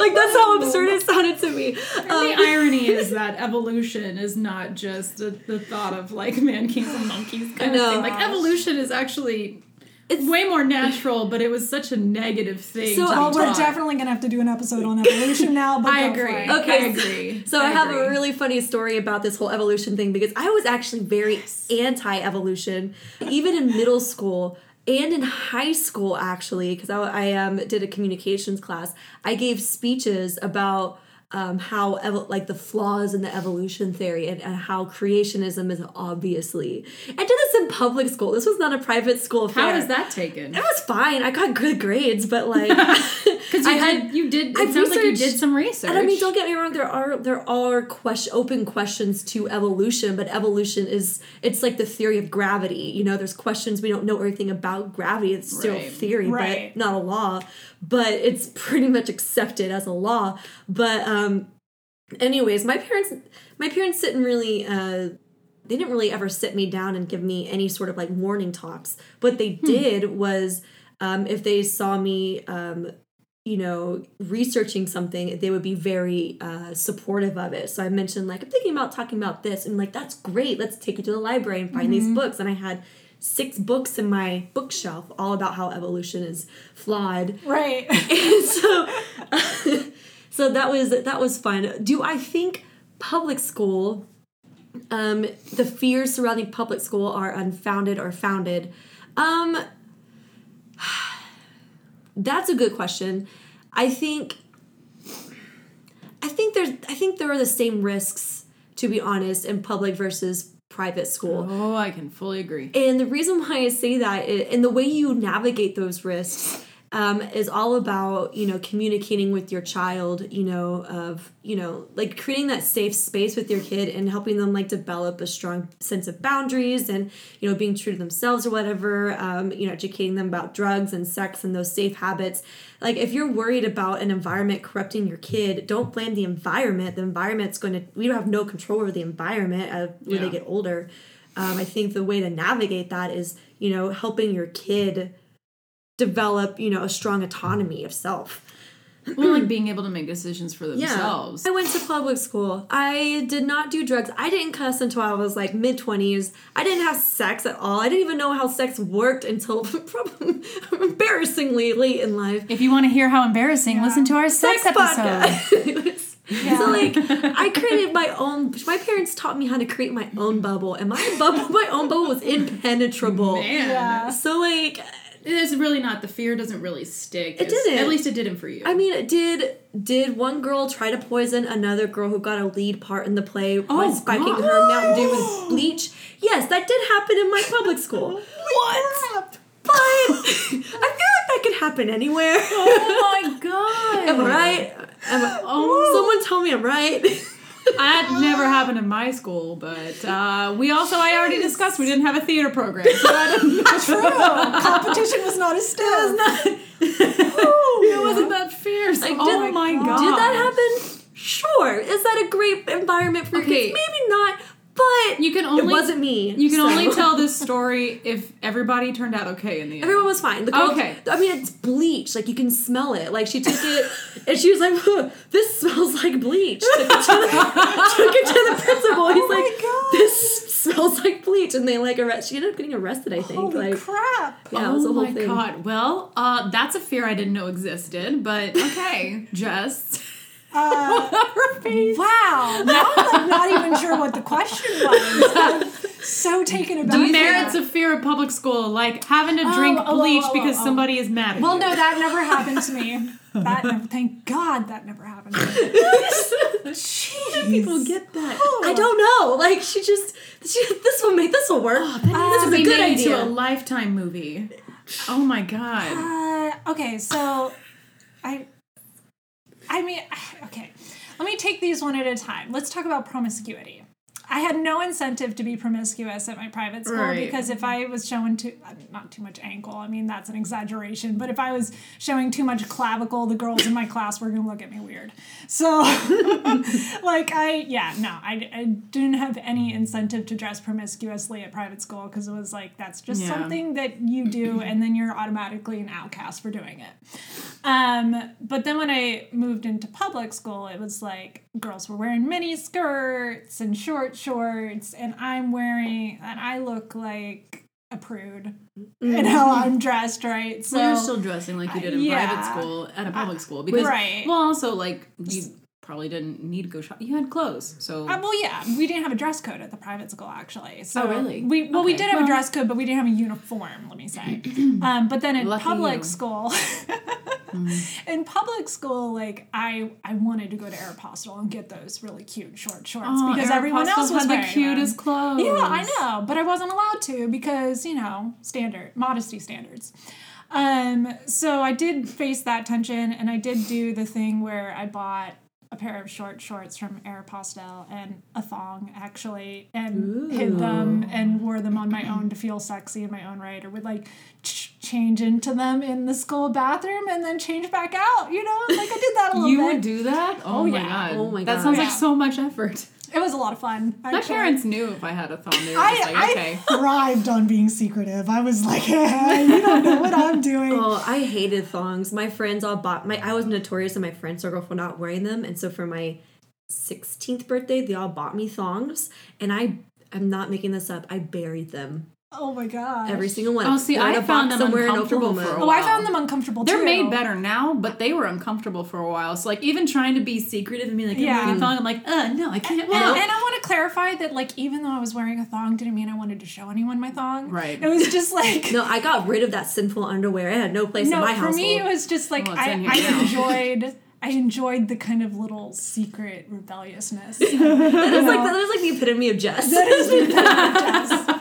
[0.00, 1.76] like that's how absurd it sounded to me.
[1.76, 6.68] Um, the irony is that evolution is not just the, the thought of like man,
[6.68, 8.02] kings, and monkeys kind of thing.
[8.02, 9.62] Like evolution is actually
[10.08, 12.96] it's way more natural, but it was such a negative thing.
[12.96, 15.92] So, to we're definitely going to have to do an episode on evolution now but
[15.92, 16.50] I agree.
[16.50, 16.84] Okay.
[16.84, 17.46] I agree.
[17.46, 18.06] So I, have agree.
[18.06, 22.94] a really funny story about this whole evolution thing because I was actually very anti-evolution,
[23.20, 26.16] even in middle school and in high school.
[26.16, 28.94] Actually, because I, I um, did a communications class,
[29.24, 30.98] I gave speeches about
[31.32, 35.82] um, how evo- like the flaws in the evolution theory and, and how creationism is
[35.94, 36.84] obviously.
[37.08, 38.32] I did this in public school.
[38.32, 39.70] This was not a private school affair.
[39.70, 40.54] How was that taken?
[40.54, 41.22] It was fine.
[41.22, 42.68] I got good grades, but like,
[43.24, 44.58] Because you I had- did, you did.
[44.58, 45.90] I It sounds like you did some research.
[45.90, 46.72] and I mean, don't get me wrong.
[46.72, 51.86] There are there are question, open questions to evolution, but evolution is it's like the
[51.86, 52.92] theory of gravity.
[52.96, 55.34] You know, there's questions we don't know everything about gravity.
[55.34, 55.90] It's still Right.
[55.92, 56.72] theory, Right.
[56.74, 57.40] but not a law.
[57.80, 60.38] But it's pretty much accepted as a law.
[60.68, 61.48] But um,
[62.20, 63.12] anyways, my parents
[63.58, 64.66] my parents didn't really.
[64.66, 65.10] Uh,
[65.64, 68.52] they didn't really ever sit me down and give me any sort of like warning
[68.52, 68.96] talks.
[69.20, 70.62] What they did was,
[71.00, 72.92] um, if they saw me um,
[73.44, 77.68] you know, researching something, they would be very uh, supportive of it.
[77.70, 80.58] So I mentioned, like, I'm thinking about talking about this, and like, that's great.
[80.58, 82.38] Let's take you to the library and find these books.
[82.38, 82.84] And I had
[83.18, 87.38] six books in my bookshelf, all about how evolution is flawed.
[87.44, 88.88] right And so,
[90.30, 91.82] so that was that was fun.
[91.82, 92.64] Do I think
[93.00, 94.06] public school,
[94.90, 95.22] um,
[95.54, 98.72] the fears surrounding public school are unfounded or founded?
[99.16, 99.56] Um,
[102.16, 103.28] that's a good question.
[103.72, 104.36] I think
[106.22, 108.44] I think there's I think there are the same risks
[108.76, 111.46] to be honest in public versus private school.
[111.48, 112.70] Oh, I can fully agree.
[112.74, 117.22] And the reason why I say that and the way you navigate those risks um,
[117.22, 122.20] is all about, you know, communicating with your child, you know, of, you know, like
[122.20, 126.06] creating that safe space with your kid and helping them like develop a strong sense
[126.06, 130.16] of boundaries and, you know, being true to themselves or whatever, um, you know, educating
[130.16, 132.42] them about drugs and sex and those safe habits.
[132.82, 136.96] Like if you're worried about an environment corrupting your kid, don't blame the environment.
[136.96, 140.28] The environment's going to, we don't have no control over the environment uh, when they
[140.28, 140.90] get older.
[141.36, 145.14] Um, I think the way to navigate that is, you know, helping your kid
[145.96, 148.44] develop, you know, a strong autonomy of self.
[149.16, 151.44] Well, like being able to make decisions for themselves.
[151.44, 152.68] I went to public school.
[152.70, 154.10] I did not do drugs.
[154.16, 156.30] I didn't cuss until I was like mid 20s.
[156.54, 157.80] I didn't have sex at all.
[157.80, 159.66] I didn't even know how sex worked until
[160.72, 162.44] embarrassingly late in life.
[162.48, 164.76] If you want to hear how embarrassing, listen to our sex, episode.
[165.02, 166.08] podcast.
[166.56, 170.40] So like I created my own my parents taught me how to create my own
[170.40, 173.34] bubble and my bubble my own bubble was impenetrable.
[173.34, 174.78] Man, yeah So like
[175.24, 176.02] it's really not.
[176.02, 177.40] The fear doesn't really stick.
[177.40, 177.78] It didn't.
[177.78, 178.62] At least it didn't for you.
[178.66, 182.80] I mean, did did one girl try to poison another girl who got a lead
[182.80, 184.42] part in the play by Oh, spiking God.
[184.44, 185.90] her Mountain Dew with bleach?
[186.20, 188.10] Yes, that did happen in my public school.
[188.54, 189.38] what?
[189.64, 190.14] But I
[190.50, 190.98] feel like
[191.28, 192.34] that could happen anywhere.
[192.36, 194.08] oh my god!
[194.08, 194.88] Am I right?
[195.06, 195.92] Am I, Oh.
[195.94, 197.00] Someone tell me I'm right.
[197.76, 202.06] That never happened in my school, but uh, we also I already discussed we didn't
[202.06, 202.84] have a theater program.
[202.86, 203.64] So I didn't,
[204.62, 209.00] competition was not as stiff it wasn't that fierce.
[209.00, 209.98] Like, oh did- my god!
[210.00, 210.98] Did that happen?
[211.14, 211.78] Sure.
[211.78, 213.70] Is that a great environment for Okay.
[213.70, 213.74] kids?
[213.74, 214.38] Maybe not.
[215.08, 216.30] But You can only it wasn't me.
[216.30, 219.84] You can so- only tell this story if everybody turned out okay in the end.
[219.84, 220.44] Everyone was fine.
[220.44, 220.96] The girl, Okay.
[221.10, 222.14] I mean, it's bleach.
[222.14, 223.12] Like you can smell it.
[223.12, 223.90] Like she took it,
[224.26, 224.74] and she was like,
[225.30, 227.28] "This smells like bleach." Took it to the,
[227.96, 229.08] took it to the principal.
[229.12, 229.92] He's like, God.
[229.92, 232.28] "This smells like bleach," and they like arrest.
[232.30, 233.12] She ended up getting arrested.
[233.12, 233.38] I think.
[233.40, 235.26] holy like, crap yeah, it was a oh whole my thing.
[235.28, 235.64] god!
[235.64, 240.02] Well, uh, that's a fear I didn't know existed, but okay, just
[240.54, 241.08] uh,
[241.96, 245.70] wow now i'm like not even sure what the question was I'm
[246.02, 249.84] so taken aback The merits of fear of public school, like having to drink oh,
[249.86, 250.64] oh, bleach oh, because oh.
[250.64, 251.60] somebody is mad at well you.
[251.60, 256.72] no that never happened to me that never, thank god that never happened to me
[257.50, 258.60] People get that.
[258.64, 259.36] I don't know.
[259.36, 261.80] Like she just, she, this will make this will work.
[261.82, 261.98] Oh,
[262.32, 263.16] this is a good idea.
[263.16, 264.48] into a lifetime movie.
[265.08, 265.92] Oh my god.
[266.66, 267.52] Uh, okay, so
[268.22, 268.46] I,
[269.72, 270.00] I mean,
[270.44, 270.70] okay,
[271.18, 272.52] let me take these one at a time.
[272.52, 273.81] Let's talk about promiscuity.
[274.34, 277.26] I had no incentive to be promiscuous at my private school Right.
[277.26, 280.36] because if I was showing too, uh, not too much ankle, I mean, that's an
[280.36, 284.30] exaggeration, but if I was showing too much clavicle, the girls in my class were
[284.30, 285.12] going to look at me weird.
[285.48, 285.82] So,
[287.02, 291.82] like, I, yeah, no, I, I didn't have any incentive to dress promiscuously at private
[291.82, 293.28] school because it was like, that's just Yeah.
[293.28, 297.18] something that you do and then you're automatically an outcast for doing it.
[297.64, 302.26] Um, but then when I moved into public school, it was like girls were wearing
[302.26, 308.86] mini skirts and short shorts, and I'm wearing, and I look like a prude in
[309.02, 309.26] mm-hmm.
[309.26, 310.64] how I'm dressed, right?
[310.64, 312.26] So Well, you're still dressing like you did in Yeah.
[312.26, 314.24] private school at a public school because Right.
[314.26, 315.42] well also like you
[315.82, 316.96] probably didn't need to go shop.
[317.02, 319.76] You had clothes, so Uh, well, yeah, we didn't have a dress code at the
[319.76, 320.84] private school actually.
[320.84, 321.42] So Oh, really?
[321.44, 323.88] We well, we did have Well- a dress code, but we didn't have a uniform.
[323.88, 324.40] Let me say.
[324.82, 326.04] um, but then in public you.
[326.04, 326.52] school,
[328.06, 332.24] in public school, like I I wanted to go to Aeropostale and get those really
[332.24, 335.04] cute short shorts Oh, because everyone else was had the cutest them.
[335.04, 335.42] clothes.
[335.44, 339.92] Yeah, I know, but I wasn't allowed to because you know standard modesty standards.
[340.50, 344.84] Um, so I did face that tension, and I did do the thing where I
[344.86, 345.32] bought
[345.72, 351.40] a pair of short shorts from Aeropostale and a thong actually, and hid them and
[351.40, 354.06] wore them on my own to feel sexy in my own right, or would like
[354.42, 358.30] ch- change into them in the school bathroom and then change back out.
[358.30, 359.50] You know, like I did that a little bit.
[359.50, 359.72] You bit.
[359.72, 360.40] would do that?
[360.44, 360.88] Oh, oh, my yeah.
[360.88, 361.16] god.
[361.16, 361.62] Oh my god That God.
[361.62, 362.86] sounds like so much effort.
[363.14, 363.94] It was a lot of fun.
[364.02, 364.34] My actually.
[364.34, 366.52] parents knew if I had a thumb, they were I, just like, okay.
[366.52, 368.28] I thrived on being secretive.
[368.28, 370.72] I was like, you don't know what I'm doing.
[370.72, 372.12] Oh, I hated thongs.
[372.12, 373.16] My friends all bought my.
[373.18, 376.18] I was notorious in my friend circle for not wearing them, and so for my
[376.70, 379.10] 16th birthday, they all bought me thongs,
[379.40, 379.78] and I.
[380.14, 381.06] I'm not making this up.
[381.08, 382.11] I buried them.
[382.34, 383.10] Oh my god.
[383.10, 383.66] Every single one.
[383.66, 385.54] Oh, see, They're in I a found box them somewhere in uncomfortable Oklahoma.
[385.54, 386.84] for a Oh, I found them uncomfortable They're too.
[386.84, 389.36] made better now, but they were uncomfortable for a while.
[389.36, 391.44] So like even trying to be secretive and be like, I'm Yeah.
[391.44, 392.88] wearing a thong, I'm like, uh no, I can't.
[392.88, 395.76] Well, and I want to clarify that, like, even though I was wearing a thong,
[395.76, 397.50] didn't mean I wanted to show anyone my thong.
[397.50, 397.82] Right.
[397.82, 400.48] It was just like No, I got rid of that sinful underwear.
[400.50, 401.16] It had no place no.
[401.18, 401.38] in my house.
[401.38, 401.56] for household.
[401.66, 403.96] me, it was just like Well, it's I, in here I enjoyed.
[404.24, 407.38] I enjoyed the kind of little secret rebelliousness.
[407.38, 409.68] that is like that is like the epitome of Jess.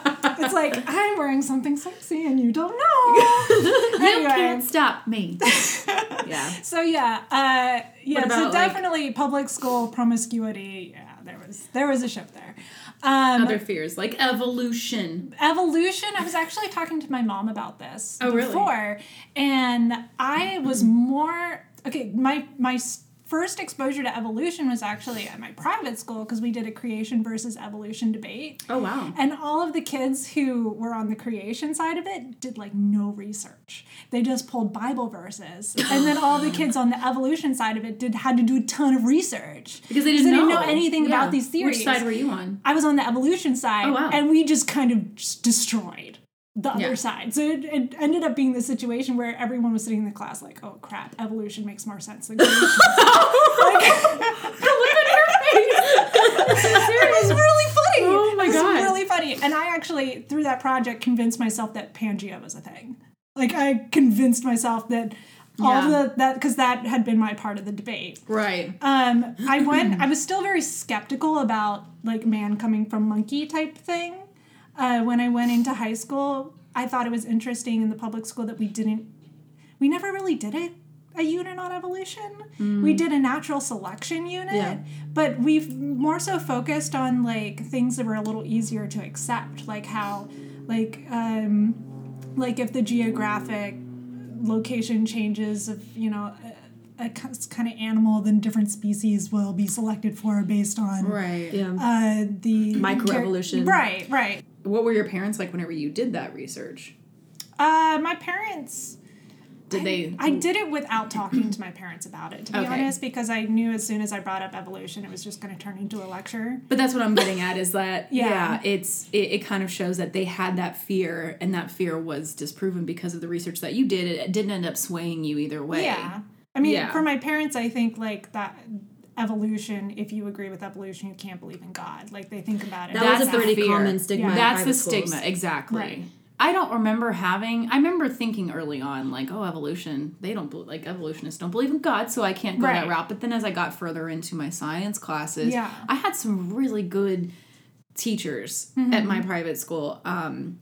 [0.44, 3.16] it's like I'm wearing something sexy and you don't know.
[3.50, 5.38] you anyway, can't stop me.
[6.28, 6.50] yeah.
[6.62, 8.20] so yeah, uh, yeah.
[8.26, 10.92] about, So like- definitely public school promiscuity.
[10.94, 12.56] Yeah, there was there was a ship there.
[13.04, 15.34] Um, Other fears like evolution.
[15.42, 18.46] evolution i was actually talking to my mom about this Oh, really?
[18.48, 19.00] before
[19.36, 25.40] and i was more okay my my s- first exposure to evolution was actually at
[25.40, 29.14] my private school because we did a creation versus evolution debate Oh wow.
[29.18, 32.74] and all of the kids who were on the creation side of it did like
[32.76, 33.86] no research.
[34.10, 35.76] They just pulled Bible verses.
[35.92, 38.58] And then all the kids on the evolution side of it did had to do
[38.58, 39.82] a ton of research.
[39.88, 40.62] Because they didn't, know.
[40.62, 41.16] anything Yeah.
[41.16, 41.78] about these theories.
[41.78, 42.60] Which side were you on?
[42.66, 44.10] I was on the evolution side, Oh, wow.
[44.12, 46.18] and we just kind of just destroyed
[46.56, 47.34] the other side.
[47.34, 50.42] So it, it ended up being the situation where everyone was sitting in the class
[50.42, 52.70] like, "Oh crap, evolution makes more sense than creation."
[55.84, 58.06] it was really funny.
[58.06, 58.82] Oh my it was God.
[58.84, 59.38] really funny.
[59.42, 62.98] And I actually through that project convinced myself that Pangea was a thing.
[63.36, 65.14] Like I convinced myself that
[65.60, 65.88] all Yeah.
[65.88, 68.20] the that because that had been my part of the debate.
[68.28, 68.74] Right.
[68.82, 70.02] Um, I went.
[70.02, 74.16] I was still very skeptical about like man coming from monkey type thing.
[74.78, 78.26] Uh, when I went into high school, I thought it was interesting in the public
[78.26, 79.06] school that we didn't.
[79.80, 80.74] We never really did it
[81.18, 82.32] a unit on evolution.
[82.58, 84.78] We did a natural selection unit, Yeah.
[85.14, 89.68] but we've more so focused on like things that were a little easier to accept,
[89.68, 90.30] like how,
[90.68, 91.76] like, um,
[92.38, 93.76] like if the geographic
[94.42, 96.34] location changes of you know
[96.98, 101.54] a, a kind of animal then different species will be selected for based on Right.
[101.54, 101.74] Yeah.
[101.74, 103.68] uh, the Microevolution.
[103.68, 106.96] right right What were your parents like whenever you did that research?
[107.60, 108.98] uh, my parents
[109.70, 110.16] Did they?
[110.20, 112.68] I did it without talking to my parents about it, to be Okay.
[112.68, 115.56] honest, because I knew as soon as I brought up evolution, it was just going
[115.56, 116.60] to turn into a lecture.
[116.68, 118.28] But that's what I'm getting at is that Yeah.
[118.30, 121.98] yeah, it's it, it kind of shows that they had that fear and that fear
[122.00, 124.08] was disproven because of the research that you did.
[124.12, 125.84] It didn't end up swaying you either way.
[125.86, 126.22] Yeah.
[126.54, 126.92] I mean, Yeah.
[126.92, 128.58] for my parents, I think like that
[129.18, 132.12] evolution, if you agree with evolution, you can't believe in God.
[132.12, 132.94] Like they think about it.
[132.94, 133.68] That was That's a the pretty fear.
[133.78, 134.30] common stigma.
[134.30, 134.36] Yeah.
[134.36, 135.10] That's the private schools.
[135.12, 135.78] stigma, exactly.
[135.80, 136.04] Right.
[136.40, 137.70] I don't remember having.
[137.72, 140.16] I remember thinking early on, like, oh, evolution.
[140.22, 143.08] They don't bel- like evolutionists don't believe in God, so I can't go that route.
[143.10, 145.70] But then as I got further into my science classes, Yeah.
[145.88, 147.32] I had some really good
[147.96, 150.02] teachers at my private school.
[150.06, 150.60] Um,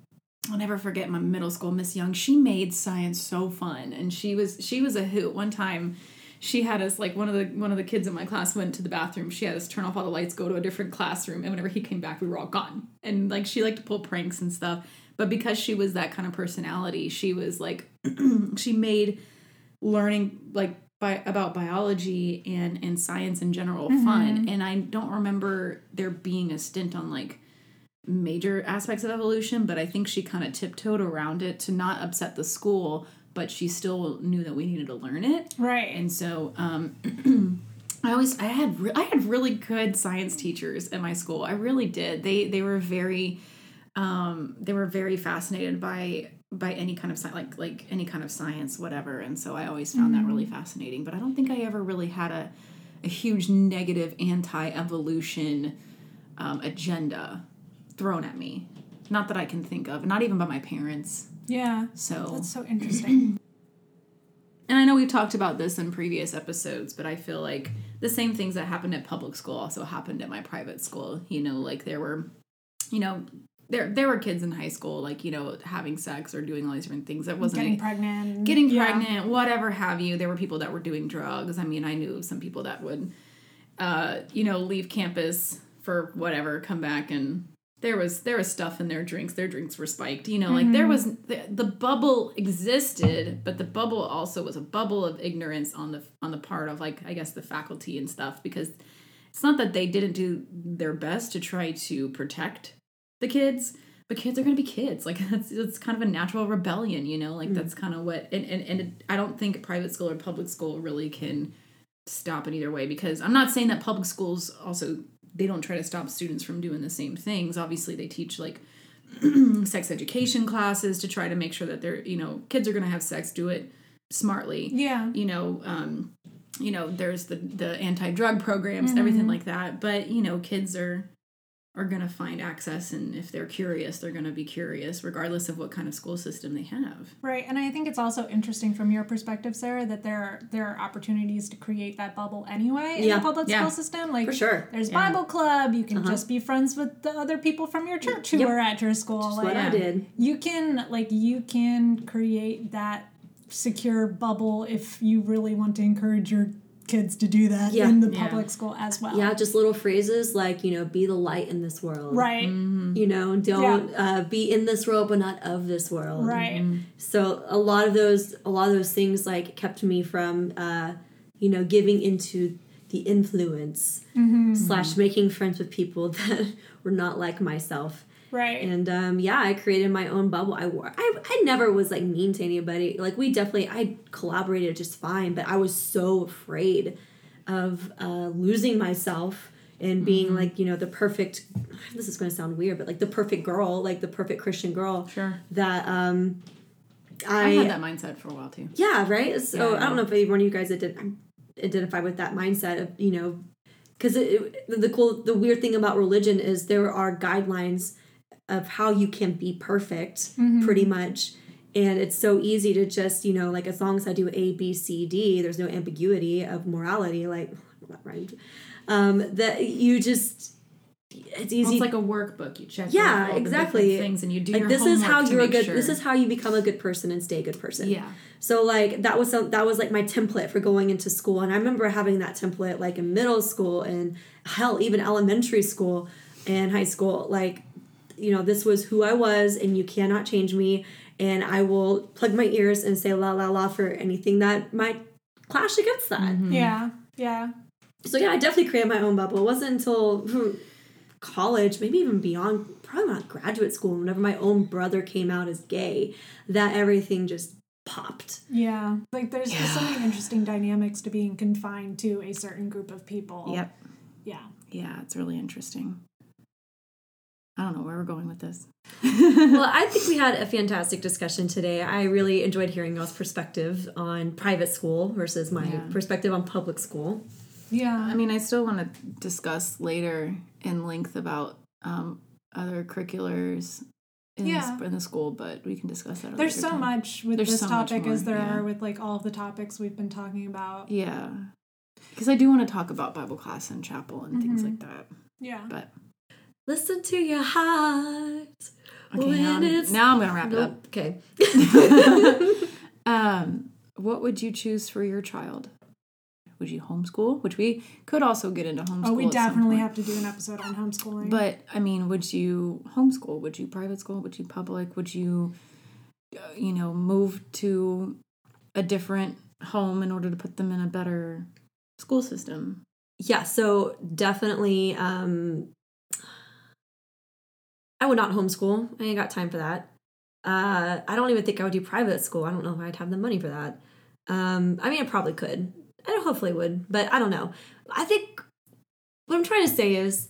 [0.52, 2.12] I'll never forget my middle school Miss Young.
[2.14, 5.34] She made science so fun, and she was she was a hoot.
[5.34, 5.95] One time,
[6.39, 8.73] she had us like one of the one of the kids in my class went
[8.75, 9.29] to the bathroom.
[9.29, 11.67] She had us turn off all the lights, go to a different classroom, and whenever
[11.67, 12.87] he came back, we were all gone.
[13.03, 14.87] And like she liked to pull pranks and stuff,
[15.17, 17.89] but because she was that kind of personality, she was like
[18.55, 19.19] she made
[19.81, 24.05] learning like bi- about biology and and science in general mm-hmm.
[24.05, 24.45] fun.
[24.47, 27.39] And I don't remember there being a stint on like
[28.05, 32.01] major aspects of evolution, but I think she kind of tiptoed around it to not
[32.01, 33.05] upset the school,
[33.39, 35.55] but she still knew that we needed to learn it.
[35.57, 35.95] Right.
[35.95, 37.63] And so um
[38.03, 41.43] I always I had re- I had really good science teachers at my school.
[41.43, 42.21] I really did.
[42.21, 43.39] They they were very
[43.95, 48.25] um they were very fascinated by by any kind of science like like any kind
[48.25, 51.49] of science whatever and so I always found that really fascinating but I don't think
[51.49, 52.51] I ever really had a
[53.05, 55.77] a huge negative anti-evolution
[56.37, 57.45] um, agenda
[57.95, 58.67] thrown at me
[59.09, 61.88] not that I can think of not even by my parents yeah.
[61.95, 63.39] so That's so interesting.
[64.70, 68.10] and I know we've talked about this in previous episodes, but I feel like the
[68.10, 71.22] same things that happened at public school also happened at my private school.
[71.28, 72.30] You know, like there were,
[72.91, 73.26] you know,
[73.70, 76.74] there there were kids in high school, like you know, having sex or doing all
[76.74, 77.26] these different things.
[77.26, 78.43] That wasn't Getting pregnant.
[78.45, 78.86] getting Yeah.
[78.86, 80.18] pregnant, whatever have you.
[80.18, 81.58] There were people that were doing drugs.
[81.60, 83.12] I mean, I knew of some people that would,
[83.78, 87.47] uh, you know, leave campus for whatever, come back and
[87.82, 89.34] there was there was stuff in their drinks.
[89.34, 90.27] Their drinks were spiked.
[90.27, 90.89] You know, like there mm-hmm.
[90.89, 95.91] was the, the bubble existed, but the bubble also was a bubble of ignorance on
[95.91, 98.71] the on the part of like I guess the faculty and stuff because
[99.30, 102.73] it's not that they didn't do their best to try to protect
[103.21, 103.77] the kids
[104.09, 107.05] but kids are going to be kids like that's it's kind of a natural rebellion
[107.05, 107.53] you know like mm.
[107.53, 110.49] that's kind of what and, and and it, i don't think private school or public
[110.49, 111.53] school really can
[112.07, 114.97] stop it either way because i'm not saying that public schools also
[115.36, 117.57] they don't try to stop students from doing the same things.
[117.57, 118.59] Obviously they teach like
[119.65, 122.84] sex education classes to try to make sure that they're you know kids are going
[122.84, 123.71] to have sex do it
[124.11, 124.69] smartly.
[124.71, 125.11] Yeah.
[125.13, 126.13] you know um
[126.59, 129.80] you know there's the the anti-drug programs everything like that.
[129.80, 131.09] But you know kids are
[131.80, 135.47] are going to find access and if they're curious they're going to be curious regardless
[135.49, 138.73] of what kind of school system they have Right, and I think it's also interesting
[138.73, 142.95] from your perspective, Sarah, that there are, there are opportunities to create that bubble anyway
[142.97, 143.15] in Yeah.
[143.15, 143.59] the public Yeah.
[143.59, 144.11] school system.
[144.11, 144.69] Like For sure.
[144.71, 145.73] there's Bible club.
[145.73, 146.09] You can uh-huh.
[146.11, 148.49] just be friends with the other people from your church who Yep.
[148.49, 149.21] are at your school.
[149.21, 150.05] That's like, what I did.
[150.17, 153.11] You can like you can create that
[153.49, 156.49] secure bubble if you really want to encourage your
[156.89, 157.87] kids to do that Yeah.
[157.89, 158.27] in the Yeah.
[158.27, 159.17] public school as well.
[159.17, 162.15] Yeah, just little phrases like, you know, be the light in this world.
[162.15, 162.47] Right.
[163.01, 166.25] You know, don't uh, be in this world but not of this world.
[166.25, 166.63] Right.
[166.97, 170.93] So a lot of those a lot of those things like kept me from uh,
[171.39, 172.57] you know, giving into
[172.89, 174.01] the influence
[174.53, 178.03] slash making friends with people that were not like myself.
[178.32, 178.61] Right.
[178.61, 180.53] And um, yeah, I created my own bubble.
[180.53, 182.97] I, wore, I I never was like mean to anybody.
[182.97, 186.97] Like we definitely I collaborated just fine, but I was so afraid
[187.47, 191.45] of uh, losing myself and being like you know the perfect.
[191.95, 194.73] This is going to sound weird, but like the perfect girl, like the perfect Christian
[194.73, 195.07] girl.
[195.07, 195.39] Sure.
[195.51, 196.43] That um,
[197.27, 199.41] i, I, had that mindset for a while too yeah right.
[199.41, 201.17] So Yeah, I don't know if any one of you guys did
[201.63, 203.43] identify with that mindset of you know
[203.97, 207.95] because the cool the weird thing about religion is there are guidelines
[208.50, 210.32] of how you can be perfect
[210.64, 211.34] pretty much.
[211.76, 214.54] And it's so easy to just you know like as long as i do a
[214.54, 217.52] b c d there's no ambiguity of morality like
[217.88, 218.34] that rhymed
[218.88, 220.56] um that you just
[221.12, 222.60] it's easy Well, it's like a workbook.
[222.60, 223.97] You check yeah off all the exactly.
[223.97, 225.76] things and you do like your this is how you're a good sure.
[225.76, 227.89] this is how you become a good person and stay a good person.
[227.89, 228.12] Yeah.
[228.39, 231.41] So like that was some that was like my template for going into school.
[231.41, 236.08] And I remember having that template like in middle school and hell even elementary school
[236.45, 237.28] and high school.
[237.30, 237.64] Like
[238.20, 240.86] you know this was who I was and you cannot change me
[241.20, 245.01] and I will plug my ears and say la la la for anything that might
[245.47, 246.22] clash against that.
[246.22, 246.53] Mm-hmm.
[246.53, 246.89] Yeah.
[247.15, 247.49] Yeah.
[248.05, 249.39] So yeah, I definitely created my own bubble.
[249.39, 250.51] It wasn't until hmm,
[251.20, 255.59] college, maybe even beyond, probably not graduate school, whenever my own brother came out as
[255.61, 256.15] gay,
[256.47, 257.55] that everything just
[257.86, 258.39] popped.
[258.49, 258.97] Yeah.
[259.11, 263.05] Like there's just so many interesting dynamics to being confined to a certain group of
[263.05, 263.51] people.
[263.53, 263.76] yep
[264.24, 264.43] Yeah.
[264.72, 265.99] yeah it's really interesting
[267.60, 268.66] i don't know where we're going with this
[269.03, 271.82] well, I think we had a fantastic discussion today.
[271.84, 275.82] I really enjoyed hearing y'all's perspective on private school versus my Yeah.
[275.91, 277.22] perspective on public school.
[277.70, 277.95] Yeah.
[277.95, 280.34] I mean, I still want to discuss later
[280.64, 282.20] in length about um,
[282.55, 283.84] other curriculars
[284.38, 284.76] in, Yeah.
[284.80, 286.32] the, in the school, but we can discuss that.
[286.32, 286.80] at There's so time.
[286.80, 288.55] much with There's this so topic as there yeah.
[288.57, 290.89] are with like all of the topics we've been talking about.
[290.89, 291.30] Yeah,
[292.10, 294.72] because I do want to talk about Bible class and chapel and things Mm-hmm.
[294.72, 295.07] like that.
[295.39, 295.62] Yeah.
[295.70, 295.89] But
[296.70, 298.47] Listen to your heart.
[299.15, 300.88] okay, When now, I'm, it's- now I'm gonna wrap it up.
[300.88, 301.17] Okay.
[303.05, 305.70] Um, what would you choose for your child?
[306.59, 307.41] Would you homeschool?
[307.41, 309.07] Which we could also get into homeschool.
[309.07, 311.32] Oh, we definitely have to do an episode on homeschooling.
[311.32, 313.41] But I mean, would you homeschool?
[313.41, 314.20] Would you private school?
[314.20, 314.95] Would you public?
[314.95, 315.55] Would you,
[316.38, 318.17] uh, you know, move to
[318.76, 321.47] a different home in order to put them in a better
[321.97, 322.84] school system?
[323.17, 325.70] Yeah, so definitely um
[328.02, 328.89] I would not homeschool.
[329.00, 329.91] I ain't got time for that.
[330.43, 332.45] Uh I don't even think I would do private school.
[332.45, 333.80] I don't know if I'd have the money for that.
[334.28, 335.74] Um I mean I probably could.
[336.08, 337.52] I hopefully would, but I don't know.
[337.91, 338.43] I think
[339.26, 340.30] what I'm trying to say is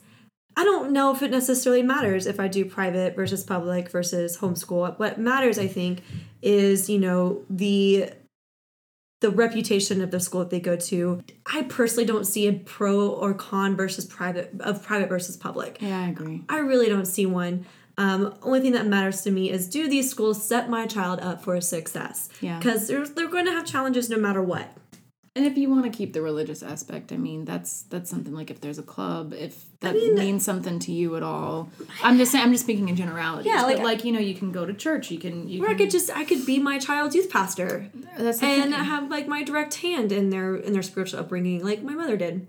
[0.60, 5.00] I don't know if it necessarily matters if I do private versus public versus homeschool.
[5.00, 6.02] What matters, I think,
[6.42, 8.12] is, you know, the
[9.22, 11.22] the reputation of the school that they go to.
[11.46, 15.78] I personally don't see a pro or con versus private of private versus public.
[15.82, 16.44] Yeah, I agree.
[16.48, 17.66] I really don't see one.
[17.98, 21.44] Um, only thing that matters to me is do these schools set my child up
[21.44, 22.30] for success?
[22.40, 22.58] Yeah.
[22.58, 24.72] Because they're, they're going to have challenges no matter what.
[25.36, 28.50] And if you want to keep the religious aspect, I mean, that's that's something like
[28.50, 31.70] if there's a club, if that mean- means something to you at all.
[32.04, 33.46] I'm just saying, I'm just speaking in generalities.
[33.46, 35.12] Yeah, but like- like you know, you can go to church.
[35.12, 38.36] You can you Or I could just I could be my child's youth pastor and
[38.36, 38.72] thing.
[38.72, 42.48] have like my direct hand in their in their spiritual upbringing, like my mother did,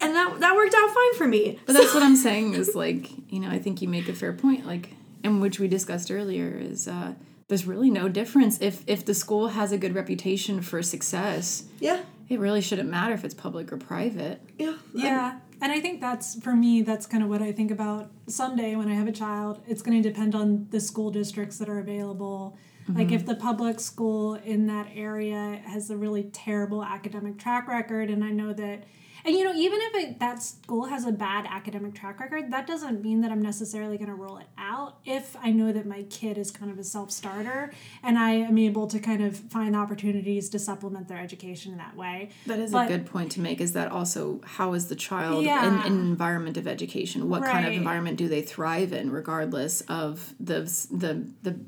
[0.00, 1.58] and that that worked out fine for me.
[1.66, 4.32] But that's what I'm saying is like, you know, I think you make a fair
[4.32, 4.90] point, like,
[5.22, 7.12] and which we discussed earlier is uh,
[7.48, 11.64] there's really no difference if if the school has a good reputation for success.
[11.80, 14.40] Yeah, It really shouldn't matter if it's public or private.
[14.58, 15.38] yeah, Yeah.
[15.60, 18.88] And I think that's for me, that's kind of what I think about someday when
[18.88, 19.60] I have a child.
[19.66, 22.56] It's going to depend on the school districts that are available.
[22.94, 23.30] Like if mm-hmm.
[23.30, 28.30] the public school in that area has a really terrible academic track record, and I
[28.30, 28.84] know that,
[29.28, 32.66] and you know, even if it, that school has a bad academic track record, that
[32.66, 36.04] doesn't mean that I'm necessarily going to roll it out if I know that my
[36.04, 37.70] kid is kind of a self starter
[38.02, 41.94] and I am able to kind of find opportunities to supplement their education in that
[41.94, 42.30] way.
[42.46, 43.60] That is But- a good point to make.
[43.60, 45.66] Is that also how is the child Yeah.
[45.68, 47.28] in, in an environment of education?
[47.28, 50.60] What kind of environment do they thrive in, regardless of the
[50.90, 51.60] the the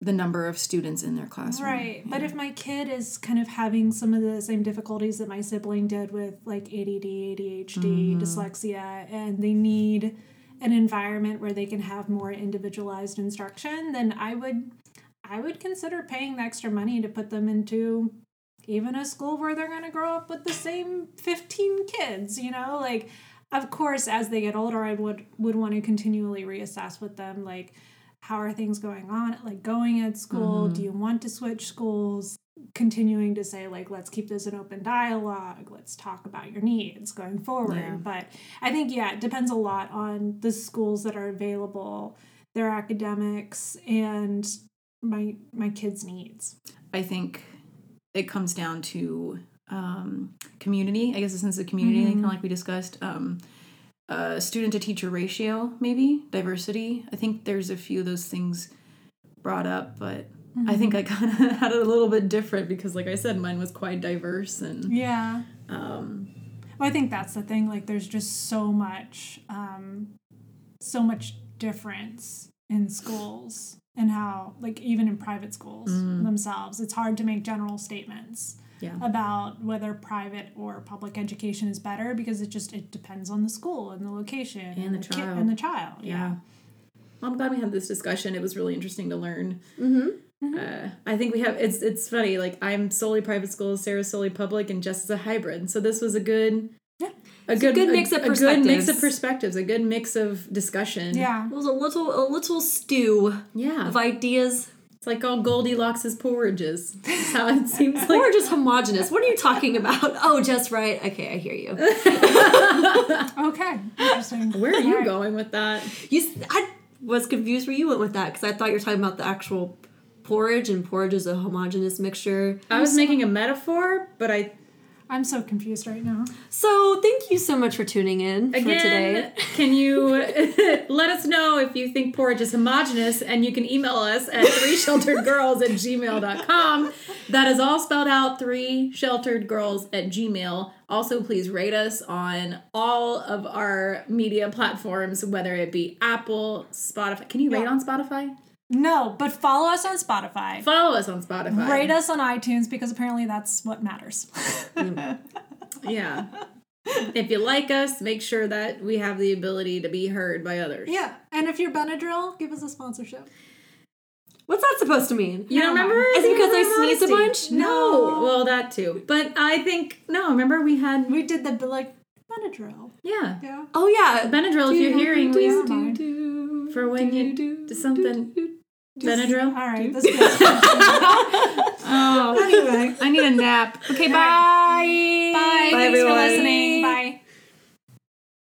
[0.00, 1.70] the number of students in their classroom?
[1.70, 2.02] Right.
[2.06, 5.40] But if my kid is kind of having some of the same difficulties that my
[5.40, 8.18] sibling did with like ADD, ADHD, mm-hmm.
[8.18, 10.16] dyslexia, and they need
[10.60, 14.72] an environment where they can have more individualized instruction, then I would
[15.24, 18.12] I would consider paying the extra money to put them into
[18.66, 22.50] even a school where they're going to grow up with the same 15 kids, you
[22.50, 22.78] know?
[22.80, 23.08] Like
[23.50, 27.44] of course as they get older I would would want to continually reassess with them
[27.44, 27.72] like
[28.22, 32.36] how are things going on like going at school do you want to switch schools
[32.74, 37.12] continuing to say like let's keep this an open dialogue let's talk about your needs
[37.12, 37.96] going forward Yeah.
[37.96, 38.26] but
[38.60, 42.16] i think yeah it depends a lot on the schools that are available
[42.54, 44.46] their academics and
[45.02, 46.56] my my kids needs
[46.92, 47.44] I think
[48.14, 49.38] it comes down to
[49.70, 51.12] um, community.
[51.14, 52.96] I guess a sense of community, kind of like we discussed.
[53.02, 53.38] Um,
[54.08, 57.04] uh, student to teacher ratio, maybe diversity.
[57.12, 58.70] I think there's a few of those things
[59.42, 60.28] brought up, but
[60.66, 63.38] I think I kind of had it a little bit different because, like I said,
[63.38, 66.28] mine was quite diverse and yeah um,
[66.78, 67.68] Well, I think that's the thing.
[67.68, 70.14] Like, there's just so much, um,
[70.80, 77.16] so much difference in schools and how, like, even in private schools themselves, it's hard
[77.18, 78.96] to make general statements yeah.
[79.02, 83.48] about whether private or public education is better because it just it depends on the
[83.48, 85.38] school and the location And the kid child.
[85.38, 85.94] and the child.
[86.02, 86.36] Yeah.
[87.20, 88.34] Well, I'm glad we had this discussion.
[88.34, 89.60] It was really interesting to learn.
[89.80, 90.56] Mm-hmm.
[90.56, 91.56] Uh, I think we have.
[91.56, 92.38] It's it's funny.
[92.38, 95.68] Like I'm solely private school, Sarah's solely public, and Jess is a hybrid.
[95.68, 96.70] So this was a good,
[97.00, 97.08] Yeah.
[97.48, 99.00] a good, good mix of a good mix of perspectives.
[99.00, 101.16] perspectives, a good mix of discussion.
[101.16, 101.46] Yeah.
[101.46, 103.88] It was a little a little stew yeah.
[103.88, 104.68] of ideas.
[105.10, 106.92] It's like all Goldilocks's porridges.
[106.92, 108.10] That's how it seems like.
[108.20, 109.10] Or just homogenous.
[109.10, 110.16] What are you talking about?
[110.22, 111.02] Oh, just right.
[111.04, 111.70] Okay, I hear you.
[113.38, 113.80] Okay.
[113.98, 114.52] Interesting.
[114.60, 115.82] Where are you going with that?
[116.10, 116.70] You, s- I
[117.02, 119.26] was confused where you went with that because I thought you were talking about the
[119.26, 119.76] actual
[120.24, 122.60] porridge, and porridge is a homogenous mixture.
[122.70, 124.52] I was making a metaphor, but I
[125.10, 126.24] I'm so confused right now.
[126.50, 129.32] So thank you so much for tuning in for Again, today.
[129.54, 130.10] can you
[130.88, 134.46] let us know if you think porridge is homogenous and you can email us at
[134.60, 136.92] three sheltered girls at gmail.com.
[137.30, 140.72] That is all spelled out three sheltered girls at gmail.
[140.90, 147.28] Also, please rate us on all of our media platforms, whether it be Apple, Spotify.
[147.28, 147.70] Can you rate Yeah.
[147.70, 148.36] on Spotify?
[148.70, 150.62] No, but follow us on Spotify.
[150.62, 151.68] Follow us on Spotify.
[151.68, 154.26] Rate us on iTunes because apparently that's what matters.
[154.76, 155.18] Mm.
[155.84, 156.26] Yeah.
[156.86, 160.58] if you like us, make sure that we have the ability to be heard by
[160.58, 160.88] others.
[160.90, 163.28] yeah, and if you're Benadryl, give us a sponsorship.
[164.46, 165.46] What's that supposed to mean?
[165.50, 166.00] You don't remember?
[166.16, 167.50] Is it because I Remember sneezed a bunch?
[167.50, 168.20] No.
[168.22, 169.02] Well, that too.
[169.06, 170.30] But I think no.
[170.30, 171.94] Remember we had We did the like
[172.30, 172.92] Benadryl.
[173.02, 173.66] yeah Yeah.
[173.74, 174.30] Oh yeah.
[174.30, 174.72] Benadryl.
[174.72, 176.72] If you're hearing, we Never mind.
[176.72, 178.57] for when you do something.
[179.00, 179.46] Benadryl.
[179.46, 180.04] All right, this
[181.90, 182.94] Oh, anyway.
[183.00, 183.82] I need a nap.
[183.90, 184.12] Okay, bye.
[184.12, 185.30] Bye.
[185.32, 186.82] Bye, Thanks for listening.
[186.82, 187.20] listening.